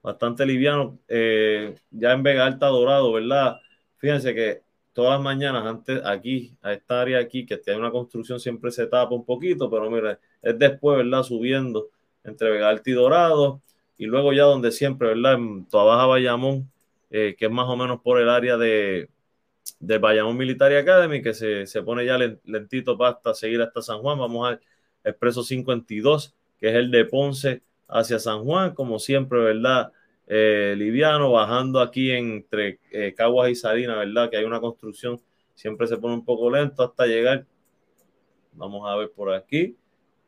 bastante 0.00 0.46
liviano. 0.46 0.96
ya 1.08 2.12
en 2.12 2.22
Vega 2.22 2.46
Alta 2.46 2.68
Dorado, 2.68 3.10
¿verdad? 3.10 3.56
Fíjense 3.98 4.32
que 4.32 4.62
todas 4.92 5.18
las 5.18 5.22
mañanas, 5.22 5.66
antes 5.66 6.00
aquí, 6.04 6.56
a 6.62 6.72
esta 6.72 7.02
área 7.02 7.18
aquí, 7.18 7.44
que 7.44 7.58
tiene 7.58 7.80
una 7.80 7.90
construcción, 7.90 8.38
siempre 8.38 8.70
se 8.70 8.86
tapa 8.86 9.12
un 9.12 9.26
poquito, 9.26 9.68
pero 9.68 9.90
mire, 9.90 10.18
es 10.50 10.58
después, 10.58 10.98
¿verdad? 10.98 11.22
Subiendo 11.22 11.88
entre 12.24 12.50
Vega 12.50 12.68
Alta 12.68 12.90
y 12.90 12.92
Dorado. 12.94 13.60
Y 13.98 14.06
luego 14.06 14.32
ya 14.32 14.44
donde 14.44 14.72
siempre, 14.72 15.08
¿verdad? 15.08 15.34
En 15.34 15.66
Toda 15.66 15.84
Baja 15.84 16.06
Bayamón, 16.06 16.70
que 17.10 17.36
es 17.38 17.50
más 17.50 17.66
o 17.68 17.76
menos 17.76 18.00
por 18.02 18.20
el 18.20 18.28
área 18.28 18.58
de, 18.58 19.08
del 19.80 19.98
Bayamón 19.98 20.36
Military 20.36 20.76
Academy, 20.76 21.22
que 21.22 21.34
se, 21.34 21.66
se 21.66 21.82
pone 21.82 22.04
ya 22.04 22.18
lentito 22.18 22.96
para 22.98 23.12
hasta 23.12 23.34
seguir 23.34 23.62
hasta 23.62 23.82
San 23.82 24.00
Juan. 24.00 24.18
Vamos 24.18 24.48
al 24.48 24.60
expreso 25.04 25.42
52, 25.42 26.34
que 26.58 26.68
es 26.68 26.74
el 26.74 26.90
de 26.90 27.04
Ponce 27.04 27.62
hacia 27.88 28.18
San 28.18 28.44
Juan, 28.44 28.74
como 28.74 28.98
siempre, 28.98 29.38
¿verdad? 29.38 29.92
Eh, 30.26 30.74
liviano, 30.76 31.30
bajando 31.30 31.80
aquí 31.80 32.10
entre 32.10 32.80
eh, 32.90 33.14
Caguas 33.16 33.50
y 33.50 33.54
Salinas, 33.54 33.96
¿verdad? 33.96 34.30
Que 34.30 34.38
hay 34.38 34.44
una 34.44 34.60
construcción, 34.60 35.20
siempre 35.54 35.86
se 35.86 35.96
pone 35.96 36.14
un 36.14 36.24
poco 36.24 36.50
lento 36.50 36.82
hasta 36.82 37.06
llegar. 37.06 37.46
Vamos 38.52 38.88
a 38.88 38.96
ver 38.96 39.10
por 39.10 39.32
aquí. 39.32 39.76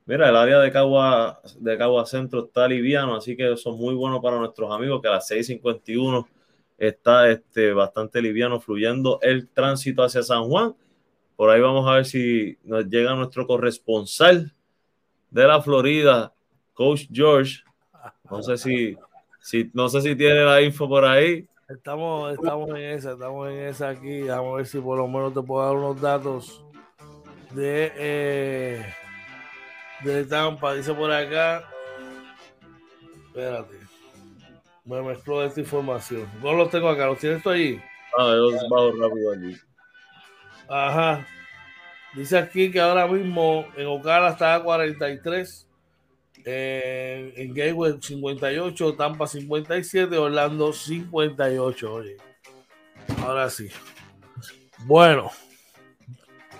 Mira, 0.09 0.31
el 0.31 0.37
área 0.37 0.59
de 0.61 0.73
Cagua, 0.73 1.39
de 1.59 1.77
Cagua 1.77 2.07
Centro 2.07 2.47
está 2.47 2.67
liviano, 2.67 3.15
así 3.15 3.37
que 3.37 3.53
eso 3.53 3.75
es 3.75 3.77
muy 3.77 3.95
bueno 3.95 4.23
para 4.23 4.39
nuestros 4.39 4.73
amigos, 4.73 5.03
que 5.03 5.09
a 5.09 5.11
las 5.11 5.31
6.51 5.31 6.27
está 6.79 7.29
este, 7.29 7.75
bastante 7.75 8.23
liviano, 8.23 8.59
fluyendo 8.59 9.19
el 9.21 9.51
tránsito 9.51 10.03
hacia 10.03 10.23
San 10.23 10.45
Juan. 10.45 10.75
Por 11.37 11.51
ahí 11.51 11.61
vamos 11.61 11.87
a 11.87 11.97
ver 11.97 12.07
si 12.07 12.57
nos 12.65 12.87
llega 12.87 13.15
nuestro 13.17 13.47
corresponsal 13.47 14.55
de 15.31 15.47
la 15.47 15.61
Florida, 15.61 16.33
Coach 16.73 17.09
George. 17.13 17.63
No 18.31 18.43
sé 18.43 18.57
si, 18.57 18.97
si, 19.43 19.71
no 19.75 19.91
sé 19.91 20.01
si 20.01 20.17
tiene 20.17 20.43
la 20.43 20.63
info 20.63 20.89
por 20.89 21.05
ahí. 21.05 21.47
Estamos, 21.69 22.33
estamos 22.33 22.71
en 22.71 22.77
esa, 22.77 23.13
estamos 23.13 23.51
en 23.51 23.59
esa 23.59 23.91
aquí. 23.91 24.23
Vamos 24.23 24.55
a 24.55 24.57
ver 24.57 24.67
si 24.67 24.81
por 24.81 24.97
lo 24.97 25.07
menos 25.07 25.35
te 25.35 25.43
puedo 25.43 25.67
dar 25.67 25.77
unos 25.77 26.01
datos 26.01 26.65
de, 27.55 27.93
eh, 27.95 28.87
de 30.03 30.25
Tampa. 30.25 30.75
Dice 30.75 30.93
por 30.95 31.13
acá. 31.13 31.65
Espérate 33.27 33.89
me 34.89 35.03
mezcló 35.03 35.45
esta 35.45 35.61
información. 35.61 36.27
No 36.43 36.55
los 36.55 36.71
tengo 36.71 36.89
acá, 36.89 37.07
¿los 37.07 37.19
tienes 37.19 37.43
tú 37.43 37.51
allí? 37.51 37.81
Ah, 38.19 38.33
yo 38.35 38.51
bajo 38.71 38.93
rápido 38.93 39.33
allí. 39.33 39.57
Ajá. 40.67 41.27
Dice 42.15 42.39
aquí 42.39 42.71
que 42.71 42.81
ahora 42.81 43.07
mismo 43.07 43.67
en 43.77 43.87
Ocala 43.87 44.31
está 44.31 44.55
a 44.55 44.63
43, 44.63 45.69
eh, 46.47 47.35
en 47.37 47.53
Gateway 47.53 47.99
58, 48.01 48.95
Tampa 48.95 49.27
57, 49.27 50.17
Orlando 50.17 50.73
58. 50.73 51.93
Oye, 51.93 52.17
ahora 53.23 53.51
sí. 53.51 53.69
Bueno, 54.79 55.31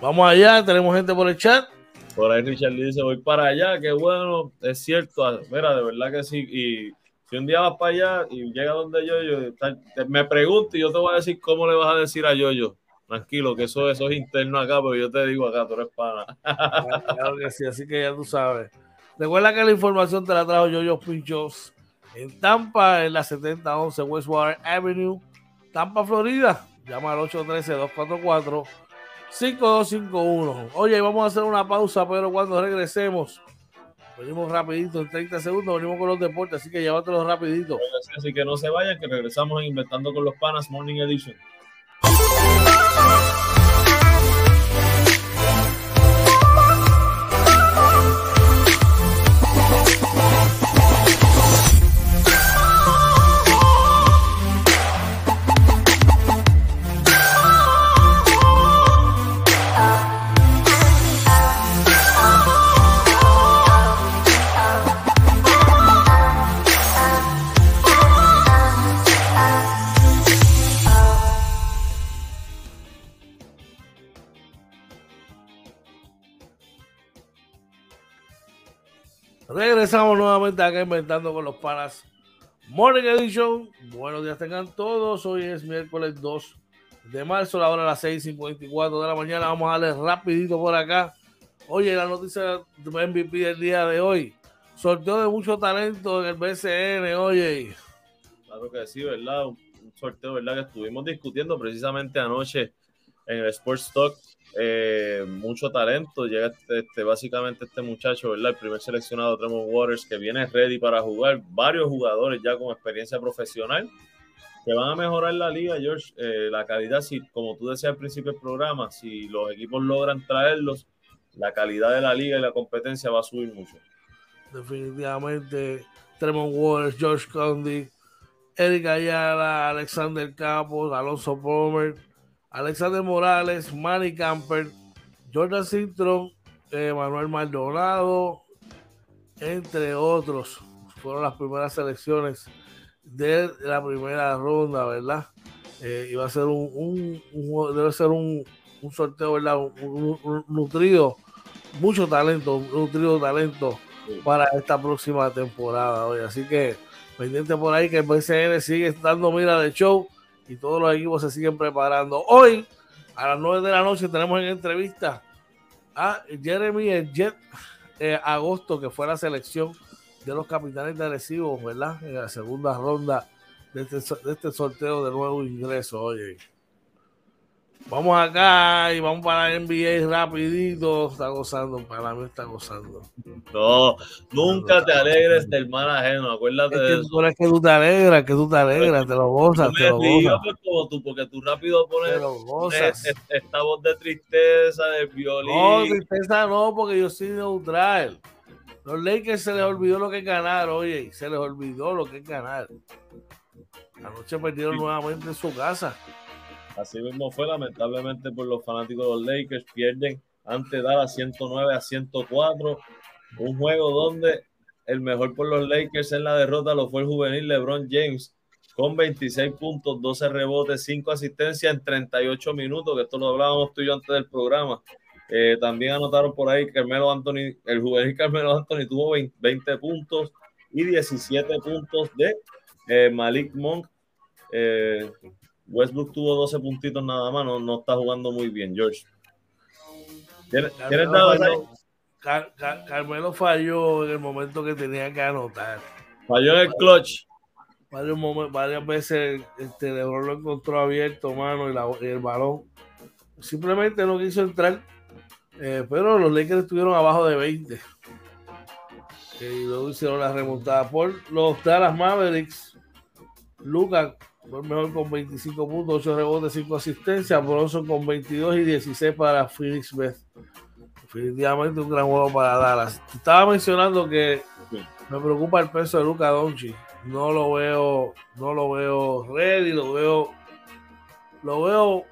vamos 0.03 0.29
allá, 0.29 0.63
tenemos 0.63 0.95
gente 0.95 1.15
por 1.15 1.31
el 1.31 1.37
chat. 1.39 1.67
Por 2.19 2.33
ahí 2.33 2.43
Richard 2.43 2.73
dice, 2.73 3.01
voy 3.01 3.19
para 3.19 3.45
allá, 3.45 3.79
qué 3.81 3.93
bueno, 3.93 4.51
es 4.61 4.81
cierto, 4.81 5.23
mira, 5.53 5.77
de 5.77 5.85
verdad 5.85 6.11
que 6.11 6.25
sí, 6.25 6.39
y 6.51 6.91
si 7.31 7.37
un 7.37 7.47
día 7.47 7.61
vas 7.61 7.77
para 7.79 7.93
allá 7.93 8.27
y 8.29 8.53
llega 8.53 8.73
donde 8.73 9.07
yo, 9.07 9.23
yo 9.23 9.39
me 10.09 10.25
pregunto 10.25 10.77
y 10.77 10.81
yo 10.81 10.91
te 10.91 10.99
voy 10.99 11.13
a 11.13 11.19
decir 11.19 11.39
cómo 11.39 11.69
le 11.69 11.77
vas 11.77 11.95
a 11.95 11.99
decir 12.01 12.27
a 12.27 12.35
Yoyo. 12.35 12.75
Tranquilo, 13.07 13.55
que 13.55 13.65
eso, 13.65 13.89
eso 13.89 14.11
es 14.11 14.17
interno 14.17 14.59
acá, 14.59 14.83
pero 14.83 14.97
yo 14.97 15.09
te 15.13 15.27
digo 15.29 15.47
acá, 15.47 15.65
tú 15.69 15.75
eres 15.75 15.89
pana. 15.95 16.27
Claro 17.15 17.37
que 17.37 17.53
sí, 17.53 17.65
así 17.65 17.87
que 17.87 18.03
ya 18.03 18.13
tú 18.13 18.25
sabes. 18.25 18.73
Recuerda 19.17 19.55
que 19.55 19.63
la 19.63 19.71
información 19.71 20.27
te 20.27 20.35
la 20.35 20.45
trajo 20.45 20.67
Yoyo 20.67 20.99
Pinchos 20.99 21.73
en 22.17 22.41
Tampa, 22.41 23.05
en 23.05 23.13
la 23.13 23.23
7011 23.23 24.03
Westwater 24.03 24.59
Avenue, 24.65 25.21
Tampa, 25.73 26.05
Florida. 26.05 26.67
Llama 26.85 27.13
al 27.13 27.29
813-244-5251. 29.33 30.71
Oye, 30.75 31.01
vamos 31.01 31.25
a 31.25 31.27
hacer 31.27 31.43
una 31.43 31.67
pausa, 31.67 32.09
pero 32.09 32.31
cuando 32.31 32.61
regresemos 32.61 33.41
Venimos 34.19 34.51
rapidito, 34.51 35.01
en 35.01 35.09
30 35.09 35.41
segundos, 35.41 35.77
venimos 35.77 35.97
con 35.97 36.09
los 36.09 36.19
deportes, 36.19 36.61
así 36.61 36.71
que 36.71 36.81
llévatelo 36.81 37.25
rapidito. 37.25 37.79
Así 38.17 38.35
que 38.35 38.45
no 38.45 38.57
se 38.57 38.69
vayan, 38.69 38.99
que 38.99 39.07
regresamos 39.07 39.61
en 39.63 39.69
Inventando 39.69 40.13
con 40.13 40.25
los 40.25 40.35
Panas 40.35 40.69
Morning 40.71 40.97
Edition. 40.97 41.37
Regresamos 79.49 80.19
nuevamente 80.19 80.63
acá 80.63 80.83
inventando 80.83 81.33
con 81.33 81.43
los 81.43 81.57
panas. 81.57 82.05
Morning 82.69 83.05
Edition. 83.05 83.71
Buenos 83.85 84.23
días 84.23 84.37
tengan 84.37 84.71
todos. 84.77 85.25
Hoy 85.25 85.43
es 85.45 85.65
miércoles 85.65 86.21
2 86.21 86.55
de 87.05 87.25
marzo, 87.25 87.59
la 87.59 87.71
hora 87.71 87.85
a 87.85 87.87
las 87.87 88.05
6.54 88.05 89.01
de 89.01 89.09
la 89.09 89.15
mañana. 89.15 89.47
Vamos 89.47 89.69
a 89.69 89.79
darle 89.79 90.03
rapidito 90.03 90.59
por 90.59 90.75
acá. 90.75 91.15
Oye, 91.67 91.97
la 91.97 92.05
noticia 92.05 92.61
de 92.77 93.07
MVP 93.07 93.39
del 93.39 93.59
día 93.59 93.87
de 93.87 94.03
hoy. 94.03 94.35
Sorteo 94.75 95.23
de 95.23 95.29
mucho 95.29 95.57
talento 95.57 96.23
en 96.23 96.29
el 96.29 96.35
BCN, 96.35 97.15
oye. 97.15 97.75
Claro 98.45 98.71
que 98.71 98.87
sí, 98.87 99.03
¿verdad? 99.03 99.47
Un 99.47 99.57
sorteo, 99.95 100.35
¿verdad? 100.35 100.57
Que 100.57 100.61
estuvimos 100.61 101.07
discutiendo 101.07 101.59
precisamente 101.59 102.21
anoche 102.21 102.75
en 103.29 103.39
el 103.39 103.47
Sports 103.47 103.93
Talk 103.93 104.17
eh, 104.57 105.25
mucho 105.29 105.71
talento. 105.71 106.27
Llega 106.27 106.49
este, 106.49 106.81
este, 106.81 107.03
básicamente 107.05 107.65
este 107.65 107.83
muchacho, 107.83 108.31
¿verdad? 108.31 108.51
El 108.51 108.57
primer 108.57 108.81
seleccionado, 108.81 109.37
Tremont 109.37 109.69
Waters, 109.71 110.07
que 110.07 110.19
viene 110.19 110.47
ready 110.47 110.79
para 110.79 111.03
jugar. 111.03 111.43
Varios 111.51 111.89
jugadores 111.89 112.41
ya 112.43 112.57
con 112.57 112.73
experiencia 112.73 113.21
profesional 113.21 113.89
que 114.65 114.75
van 114.75 114.91
a 114.91 114.97
mejorar 114.97 115.35
la 115.35 115.51
liga, 115.51 115.79
George. 115.79 116.13
Eh, 116.17 116.49
la 116.51 116.67
calidad, 116.67 117.01
si, 117.01 117.21
como 117.29 117.57
tú 117.57 117.69
decías 117.69 117.93
al 117.93 117.99
principio 117.99 118.33
del 118.33 118.41
programa, 118.41 118.91
si 118.91 119.29
los 119.29 119.53
equipos 119.53 119.83
logran 119.83 120.27
traerlos, 120.27 120.87
la 121.37 121.53
calidad 121.53 121.95
de 121.95 122.01
la 122.01 122.15
liga 122.15 122.39
y 122.39 122.41
la 122.41 122.53
competencia 122.53 123.11
va 123.11 123.21
a 123.21 123.23
subir 123.23 123.53
mucho. 123.55 123.77
Definitivamente, 124.53 125.85
Tremont 126.19 126.53
Waters, 126.55 126.97
George 126.99 127.29
Condi, 127.31 127.89
Eric 128.57 128.87
Ayala, 128.87 129.71
Alexander 129.71 130.35
Capos, 130.35 130.93
Alonso 130.93 131.41
Palmer 131.41 132.08
Alexander 132.51 133.03
Morales, 133.03 133.73
Manny 133.75 134.15
Camper, 134.15 134.71
Jordan 135.33 135.65
Cintron, 135.65 136.33
eh, 136.71 136.93
Manuel 136.95 137.29
Maldonado, 137.29 138.43
entre 139.41 139.95
otros. 139.95 140.61
Fueron 141.03 141.23
las 141.23 141.35
primeras 141.35 141.75
selecciones 141.75 142.47
de 143.03 143.51
la 143.61 143.85
primera 143.85 144.37
ronda, 144.37 144.85
¿verdad? 144.87 145.29
Eh, 145.83 146.09
iba 146.11 146.25
a 146.25 146.31
ser 146.31 146.45
un, 146.45 147.23
debe 147.75 147.93
ser 147.93 148.09
un, 148.09 148.45
sorteo, 148.91 149.35
¿verdad? 149.35 149.59
Un, 149.59 150.45
nutrido, 150.49 151.17
mucho 151.81 152.09
talento, 152.09 152.61
nutrido 152.73 153.21
talento 153.21 153.79
para 154.25 154.47
esta 154.57 154.81
próxima 154.81 155.31
temporada 155.31 156.07
hoy. 156.07 156.21
Así 156.21 156.45
que 156.45 156.77
pendiente 157.17 157.57
por 157.57 157.75
ahí 157.75 157.91
que 157.91 157.99
el 157.99 158.07
BCN 158.07 158.61
sigue 158.61 158.93
dando 158.93 159.31
mira 159.31 159.61
de 159.61 159.73
show 159.73 160.09
y 160.49 160.57
todos 160.57 160.81
los 160.81 160.95
equipos 160.95 161.23
se 161.23 161.31
siguen 161.31 161.59
preparando. 161.59 162.25
Hoy, 162.27 162.67
a 163.15 163.29
las 163.29 163.39
9 163.39 163.67
de 163.67 163.73
la 163.73 163.83
noche, 163.83 164.09
tenemos 164.09 164.41
en 164.41 164.47
entrevista 164.47 165.23
a 165.95 166.23
Jeremy 166.43 166.89
el 166.89 167.13
Jet 167.13 167.37
eh, 167.99 168.19
Agosto, 168.23 168.81
que 168.81 168.91
fue 168.91 169.07
la 169.07 169.17
selección 169.17 169.73
de 170.25 170.35
los 170.35 170.47
capitanes 170.47 170.97
de 170.97 171.09
Recibo, 171.09 171.61
¿verdad? 171.61 172.03
En 172.03 172.15
la 172.15 172.29
segunda 172.29 172.77
ronda 172.77 173.29
de 173.75 173.83
este, 173.83 174.15
de 174.25 174.33
este 174.33 174.53
sorteo 174.53 175.05
de 175.05 175.11
nuevo 175.11 175.43
ingreso. 175.43 176.03
Oye. 176.03 176.37
Vamos 177.87 178.19
acá 178.19 178.93
y 178.93 179.01
vamos 179.01 179.25
para 179.25 179.49
la 179.49 179.61
NBA 179.61 180.07
rapidito. 180.11 181.09
Está 181.11 181.29
gozando, 181.29 181.79
para 181.85 182.15
mí 182.15 182.25
está 182.25 182.45
gozando. 182.45 183.03
No, 183.53 183.97
nunca 184.33 184.85
te 184.85 184.93
alegres 184.93 185.49
del 185.49 185.69
mal 185.69 185.89
ajeno, 185.89 186.31
acuérdate 186.33 186.75
es 186.75 186.81
de 186.83 186.87
que 186.89 187.01
eso. 187.01 187.27
es 187.27 187.35
que 187.37 187.47
tú 187.47 187.61
te 187.61 187.71
alegras, 187.71 188.25
que 188.25 188.33
tú 188.33 188.49
te 188.49 188.57
alegras, 188.57 189.07
te 189.07 189.15
lo 189.15 189.29
gozas, 189.29 189.73
te 189.73 189.89
lo 189.89 189.97
gozas. 189.97 190.41
Pues, 190.45 190.57
como 190.63 190.89
tú, 190.89 191.03
porque 191.03 191.27
tú 191.27 191.41
rápido 191.41 191.89
pones 191.89 192.15
te 192.15 192.21
lo 192.21 192.35
gozas. 192.35 193.07
esta 193.29 193.63
voz 193.63 193.83
de 193.83 193.95
tristeza, 193.95 194.85
de 194.89 195.07
violín. 195.07 195.55
No, 195.55 195.85
tristeza 195.85 196.47
no, 196.47 196.75
porque 196.77 196.99
yo 196.99 197.09
soy 197.09 197.29
neutral. 197.29 198.19
Los 198.85 199.03
Lakers 199.03 199.43
se 199.43 199.55
les 199.55 199.63
olvidó 199.63 199.99
lo 199.99 200.11
que 200.11 200.19
es 200.19 200.25
ganar, 200.25 200.69
oye, 200.69 201.11
se 201.13 201.29
les 201.29 201.39
olvidó 201.39 201.95
lo 201.95 202.05
que 202.05 202.19
es 202.19 202.25
ganar. 202.25 202.69
Anoche 203.97 204.39
perdieron 204.39 204.77
nuevamente 204.77 205.29
en 205.29 205.35
su 205.35 205.55
casa. 205.55 205.97
Así 206.79 207.01
mismo 207.01 207.31
fue, 207.31 207.47
lamentablemente, 207.47 208.31
por 208.31 208.47
los 208.47 208.65
fanáticos 208.65 209.05
de 209.05 209.13
los 209.13 209.23
Lakers. 209.23 209.65
Pierden 209.75 210.23
ante 210.45 210.81
Dallas 210.81 211.15
109 211.15 211.75
a 211.75 211.81
104. 211.81 212.79
Un 213.39 213.59
juego 213.59 213.91
donde 213.91 214.45
el 214.87 215.01
mejor 215.01 215.35
por 215.35 215.49
los 215.49 215.69
Lakers 215.69 216.13
en 216.13 216.25
la 216.25 216.37
derrota 216.37 216.75
lo 216.75 216.89
fue 216.89 217.03
el 217.03 217.09
juvenil 217.09 217.49
LeBron 217.49 217.89
James 217.91 218.35
con 218.75 218.97
26 218.97 219.55
puntos, 219.55 220.01
12 220.01 220.29
rebotes, 220.29 220.85
5 220.85 221.11
asistencias 221.11 221.75
en 221.75 221.83
38 221.83 222.55
minutos, 222.55 222.95
que 222.95 223.03
esto 223.03 223.19
lo 223.19 223.31
hablábamos 223.31 223.75
tú 223.75 223.83
y 223.83 223.87
yo 223.87 223.95
antes 223.95 224.15
del 224.15 224.29
programa. 224.29 224.81
Eh, 225.29 225.59
también 225.61 225.95
anotaron 225.95 226.33
por 226.33 226.49
ahí 226.49 226.71
Carmelo 226.71 227.11
Anthony, 227.11 227.59
el 227.67 227.81
juvenil 227.83 228.17
Carmelo 228.17 228.57
Anthony 228.57 228.87
tuvo 228.89 229.17
20, 229.41 229.79
puntos 229.79 230.33
y 230.71 230.85
17 230.85 231.59
puntos 231.59 232.11
de 232.17 232.37
eh, 232.87 233.11
Malik 233.11 233.53
Monk. 233.53 233.87
Eh, 234.53 235.11
Westbrook 235.69 236.13
tuvo 236.13 236.35
12 236.35 236.61
puntitos 236.61 237.05
nada 237.05 237.31
más, 237.31 237.45
no, 237.45 237.81
está 237.81 237.95
jugando 237.95 238.33
muy 238.33 238.49
bien, 238.49 238.75
George. 238.75 239.05
Carmelo 242.89 243.33
falló 243.33 244.05
en 244.05 244.11
el 244.13 244.19
momento 244.19 244.65
que 244.65 244.75
tenía 244.75 245.13
que 245.13 245.23
anotar. 245.23 245.79
Falló 246.27 246.55
en 246.55 246.61
el 246.61 246.75
clutch. 246.75 247.27
Varias, 247.91 248.85
veces 248.87 249.43
este, 249.59 249.93
Lebron 249.93 250.27
lo 250.27 250.33
encontró 250.35 250.81
abierto, 250.81 251.33
mano, 251.35 251.71
y, 251.71 252.07
el 252.07 252.19
balón. 252.19 252.65
Simplemente 253.41 254.05
no 254.05 254.19
quiso 254.19 254.43
entrar. 254.43 254.83
Eh, 255.61 255.87
pero 255.89 256.19
los 256.19 256.31
Lakers 256.31 256.63
estuvieron 256.63 256.95
abajo 256.95 257.27
de 257.27 257.37
20. 257.37 257.81
y 259.41 259.65
luego 259.65 259.91
hicieron 259.91 260.21
la 260.21 260.33
remontada 260.33 260.89
por 260.89 261.31
los 261.31 261.63
Dallas 261.65 261.97
Mavericks. 261.97 262.79
Lucas 263.59 264.15
fue 264.51 264.63
mejor 264.63 264.93
con 264.93 265.11
25 265.11 265.69
puntos, 265.69 266.07
8 266.07 266.17
rebotes, 266.17 266.53
5 266.55 266.77
asistencias. 266.77 267.47
Bronson 267.47 267.87
con 267.87 268.07
22 268.07 268.57
y 268.57 268.65
16 268.65 269.15
para 269.15 269.49
Phoenix 269.49 269.95
Beth. 269.95 270.17
Definitivamente 271.03 271.81
un 271.81 271.89
gran 271.89 272.07
juego 272.07 272.33
para 272.33 272.57
Dallas. 272.57 273.03
Estaba 273.15 273.51
mencionando 273.51 274.09
que 274.09 274.43
me 275.09 275.21
preocupa 275.21 275.61
el 275.61 275.71
peso 275.71 275.99
de 275.99 276.05
Luca 276.05 276.29
Doncic. 276.29 276.77
No 277.05 277.33
lo 277.33 277.53
veo, 277.53 278.15
no 278.37 278.55
lo 278.55 278.71
veo 278.71 279.35
ready, 279.35 279.73
lo 279.73 279.93
veo, 279.93 280.31
lo 281.43 281.63
veo 281.63 282.05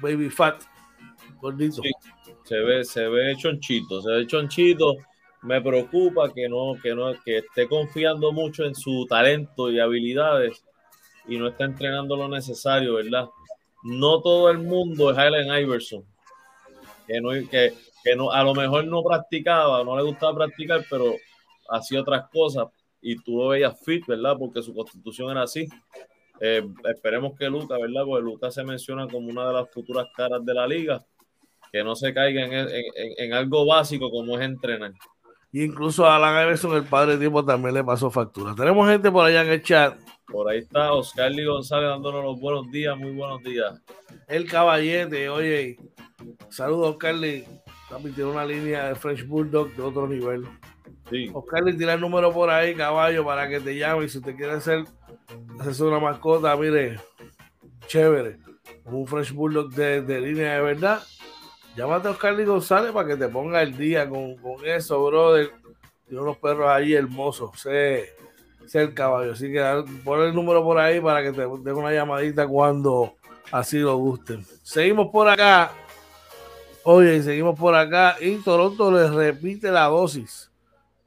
baby 0.00 0.30
fat, 0.30 0.62
gordito. 1.40 1.82
se 2.44 2.56
ve, 2.60 2.84
se 2.84 3.08
ve 3.08 3.34
chonchito, 3.36 4.02
se 4.02 4.10
ve 4.10 4.26
chonchito. 4.26 4.96
Me 5.42 5.60
preocupa 5.60 6.32
que 6.32 6.48
no, 6.48 6.74
que 6.80 6.94
no, 6.94 7.12
que 7.24 7.38
esté 7.38 7.66
confiando 7.68 8.32
mucho 8.32 8.64
en 8.64 8.74
su 8.74 9.06
talento 9.06 9.70
y 9.70 9.80
habilidades 9.80 10.64
y 11.26 11.36
no 11.36 11.48
está 11.48 11.64
entrenando 11.64 12.16
lo 12.16 12.28
necesario, 12.28 12.94
¿verdad? 12.94 13.28
No 13.82 14.20
todo 14.20 14.50
el 14.50 14.58
mundo 14.58 15.10
es 15.10 15.18
Allen 15.18 15.62
Iverson, 15.62 16.04
que, 17.06 17.20
no, 17.20 17.30
que, 17.30 17.74
que 18.04 18.16
no, 18.16 18.30
a 18.30 18.42
lo 18.42 18.54
mejor 18.54 18.86
no 18.86 19.02
practicaba, 19.02 19.84
no 19.84 19.96
le 19.96 20.02
gustaba 20.02 20.36
practicar, 20.36 20.84
pero 20.88 21.14
hacía 21.68 22.00
otras 22.00 22.28
cosas 22.30 22.68
y 23.00 23.16
tú 23.16 23.38
lo 23.38 23.48
veías 23.48 23.78
fit, 23.84 24.06
¿verdad? 24.06 24.36
Porque 24.38 24.62
su 24.62 24.74
constitución 24.74 25.30
era 25.30 25.42
así. 25.42 25.68
Eh, 26.40 26.62
esperemos 26.84 27.36
que 27.38 27.48
Luca, 27.48 27.76
¿verdad? 27.78 28.04
Porque 28.04 28.22
Luca 28.22 28.50
se 28.50 28.64
menciona 28.64 29.06
como 29.08 29.28
una 29.28 29.46
de 29.46 29.52
las 29.54 29.70
futuras 29.70 30.06
caras 30.14 30.44
de 30.44 30.54
la 30.54 30.66
liga, 30.66 31.04
que 31.72 31.82
no 31.82 31.96
se 31.96 32.12
caiga 32.12 32.44
en, 32.44 32.52
en, 32.52 32.84
en 32.94 33.32
algo 33.32 33.66
básico 33.66 34.10
como 34.10 34.38
es 34.38 34.44
entrenar. 34.44 34.92
Y 35.52 35.64
incluso 35.64 36.06
a 36.06 36.16
Alan 36.16 36.46
Iverson, 36.46 36.74
el 36.74 36.84
padre 36.84 37.12
de 37.12 37.18
tiempo, 37.18 37.44
también 37.44 37.74
le 37.74 37.84
pasó 37.84 38.10
factura. 38.10 38.54
Tenemos 38.54 38.88
gente 38.88 39.10
por 39.10 39.26
allá 39.26 39.42
en 39.42 39.50
el 39.50 39.62
chat. 39.62 39.98
Por 40.26 40.48
ahí 40.48 40.60
está 40.60 40.94
Oscar 40.94 41.30
Lee 41.30 41.44
González 41.44 41.90
dándonos 41.90 42.24
los 42.24 42.40
buenos 42.40 42.70
días, 42.70 42.96
muy 42.96 43.10
buenos 43.10 43.42
días. 43.42 43.78
El 44.28 44.48
caballete, 44.48 45.28
oye, 45.28 45.76
saludos 46.48 46.92
Oscar 46.92 47.16
Lee. 47.16 47.44
También 47.90 48.14
tiene 48.14 48.30
una 48.30 48.46
línea 48.46 48.88
de 48.88 48.94
French 48.94 49.26
Bulldog 49.26 49.70
de 49.74 49.82
otro 49.82 50.08
nivel. 50.08 50.46
Sí. 51.10 51.30
Oscar 51.34 51.62
Lee, 51.64 51.76
tira 51.76 51.92
el 51.92 52.00
número 52.00 52.32
por 52.32 52.48
ahí, 52.48 52.74
caballo, 52.74 53.22
para 53.22 53.46
que 53.46 53.60
te 53.60 53.76
llame. 53.76 54.06
Y 54.06 54.08
si 54.08 54.18
usted 54.18 54.34
quiere 54.34 54.52
hacer, 54.52 54.84
hacerse 55.60 55.84
una 55.84 56.00
mascota, 56.00 56.56
mire, 56.56 56.98
chévere. 57.86 58.38
Un 58.86 59.06
French 59.06 59.32
Bulldog 59.32 59.70
de, 59.74 60.00
de 60.00 60.20
línea 60.22 60.54
de 60.54 60.62
verdad 60.62 61.02
Llámate 61.76 62.08
a 62.08 62.10
Oscar 62.10 62.44
González 62.44 62.92
para 62.92 63.08
que 63.08 63.16
te 63.16 63.28
ponga 63.28 63.62
el 63.62 63.76
día 63.76 64.08
con, 64.08 64.36
eso, 64.64 65.04
brother. 65.06 65.52
Tiene 66.06 66.22
unos 66.22 66.36
perros 66.36 66.68
ahí 66.68 66.92
hermosos. 66.92 67.58
Sé, 67.58 68.10
sé 68.66 68.82
el 68.82 68.94
caballo. 68.94 69.32
Así 69.32 69.50
que 69.50 69.84
pon 70.04 70.20
el 70.20 70.34
número 70.34 70.62
por 70.62 70.78
ahí 70.78 71.00
para 71.00 71.22
que 71.22 71.32
te 71.32 71.40
dé 71.40 71.72
una 71.72 71.92
llamadita 71.92 72.46
cuando 72.46 73.14
así 73.50 73.78
lo 73.78 73.96
gusten. 73.96 74.44
Seguimos 74.62 75.08
por 75.10 75.28
acá. 75.28 75.72
Oye, 76.84 77.22
seguimos 77.22 77.58
por 77.58 77.74
acá. 77.74 78.16
Y 78.20 78.36
Toronto 78.42 78.90
le 78.90 79.08
repite 79.08 79.70
la 79.70 79.84
dosis 79.86 80.50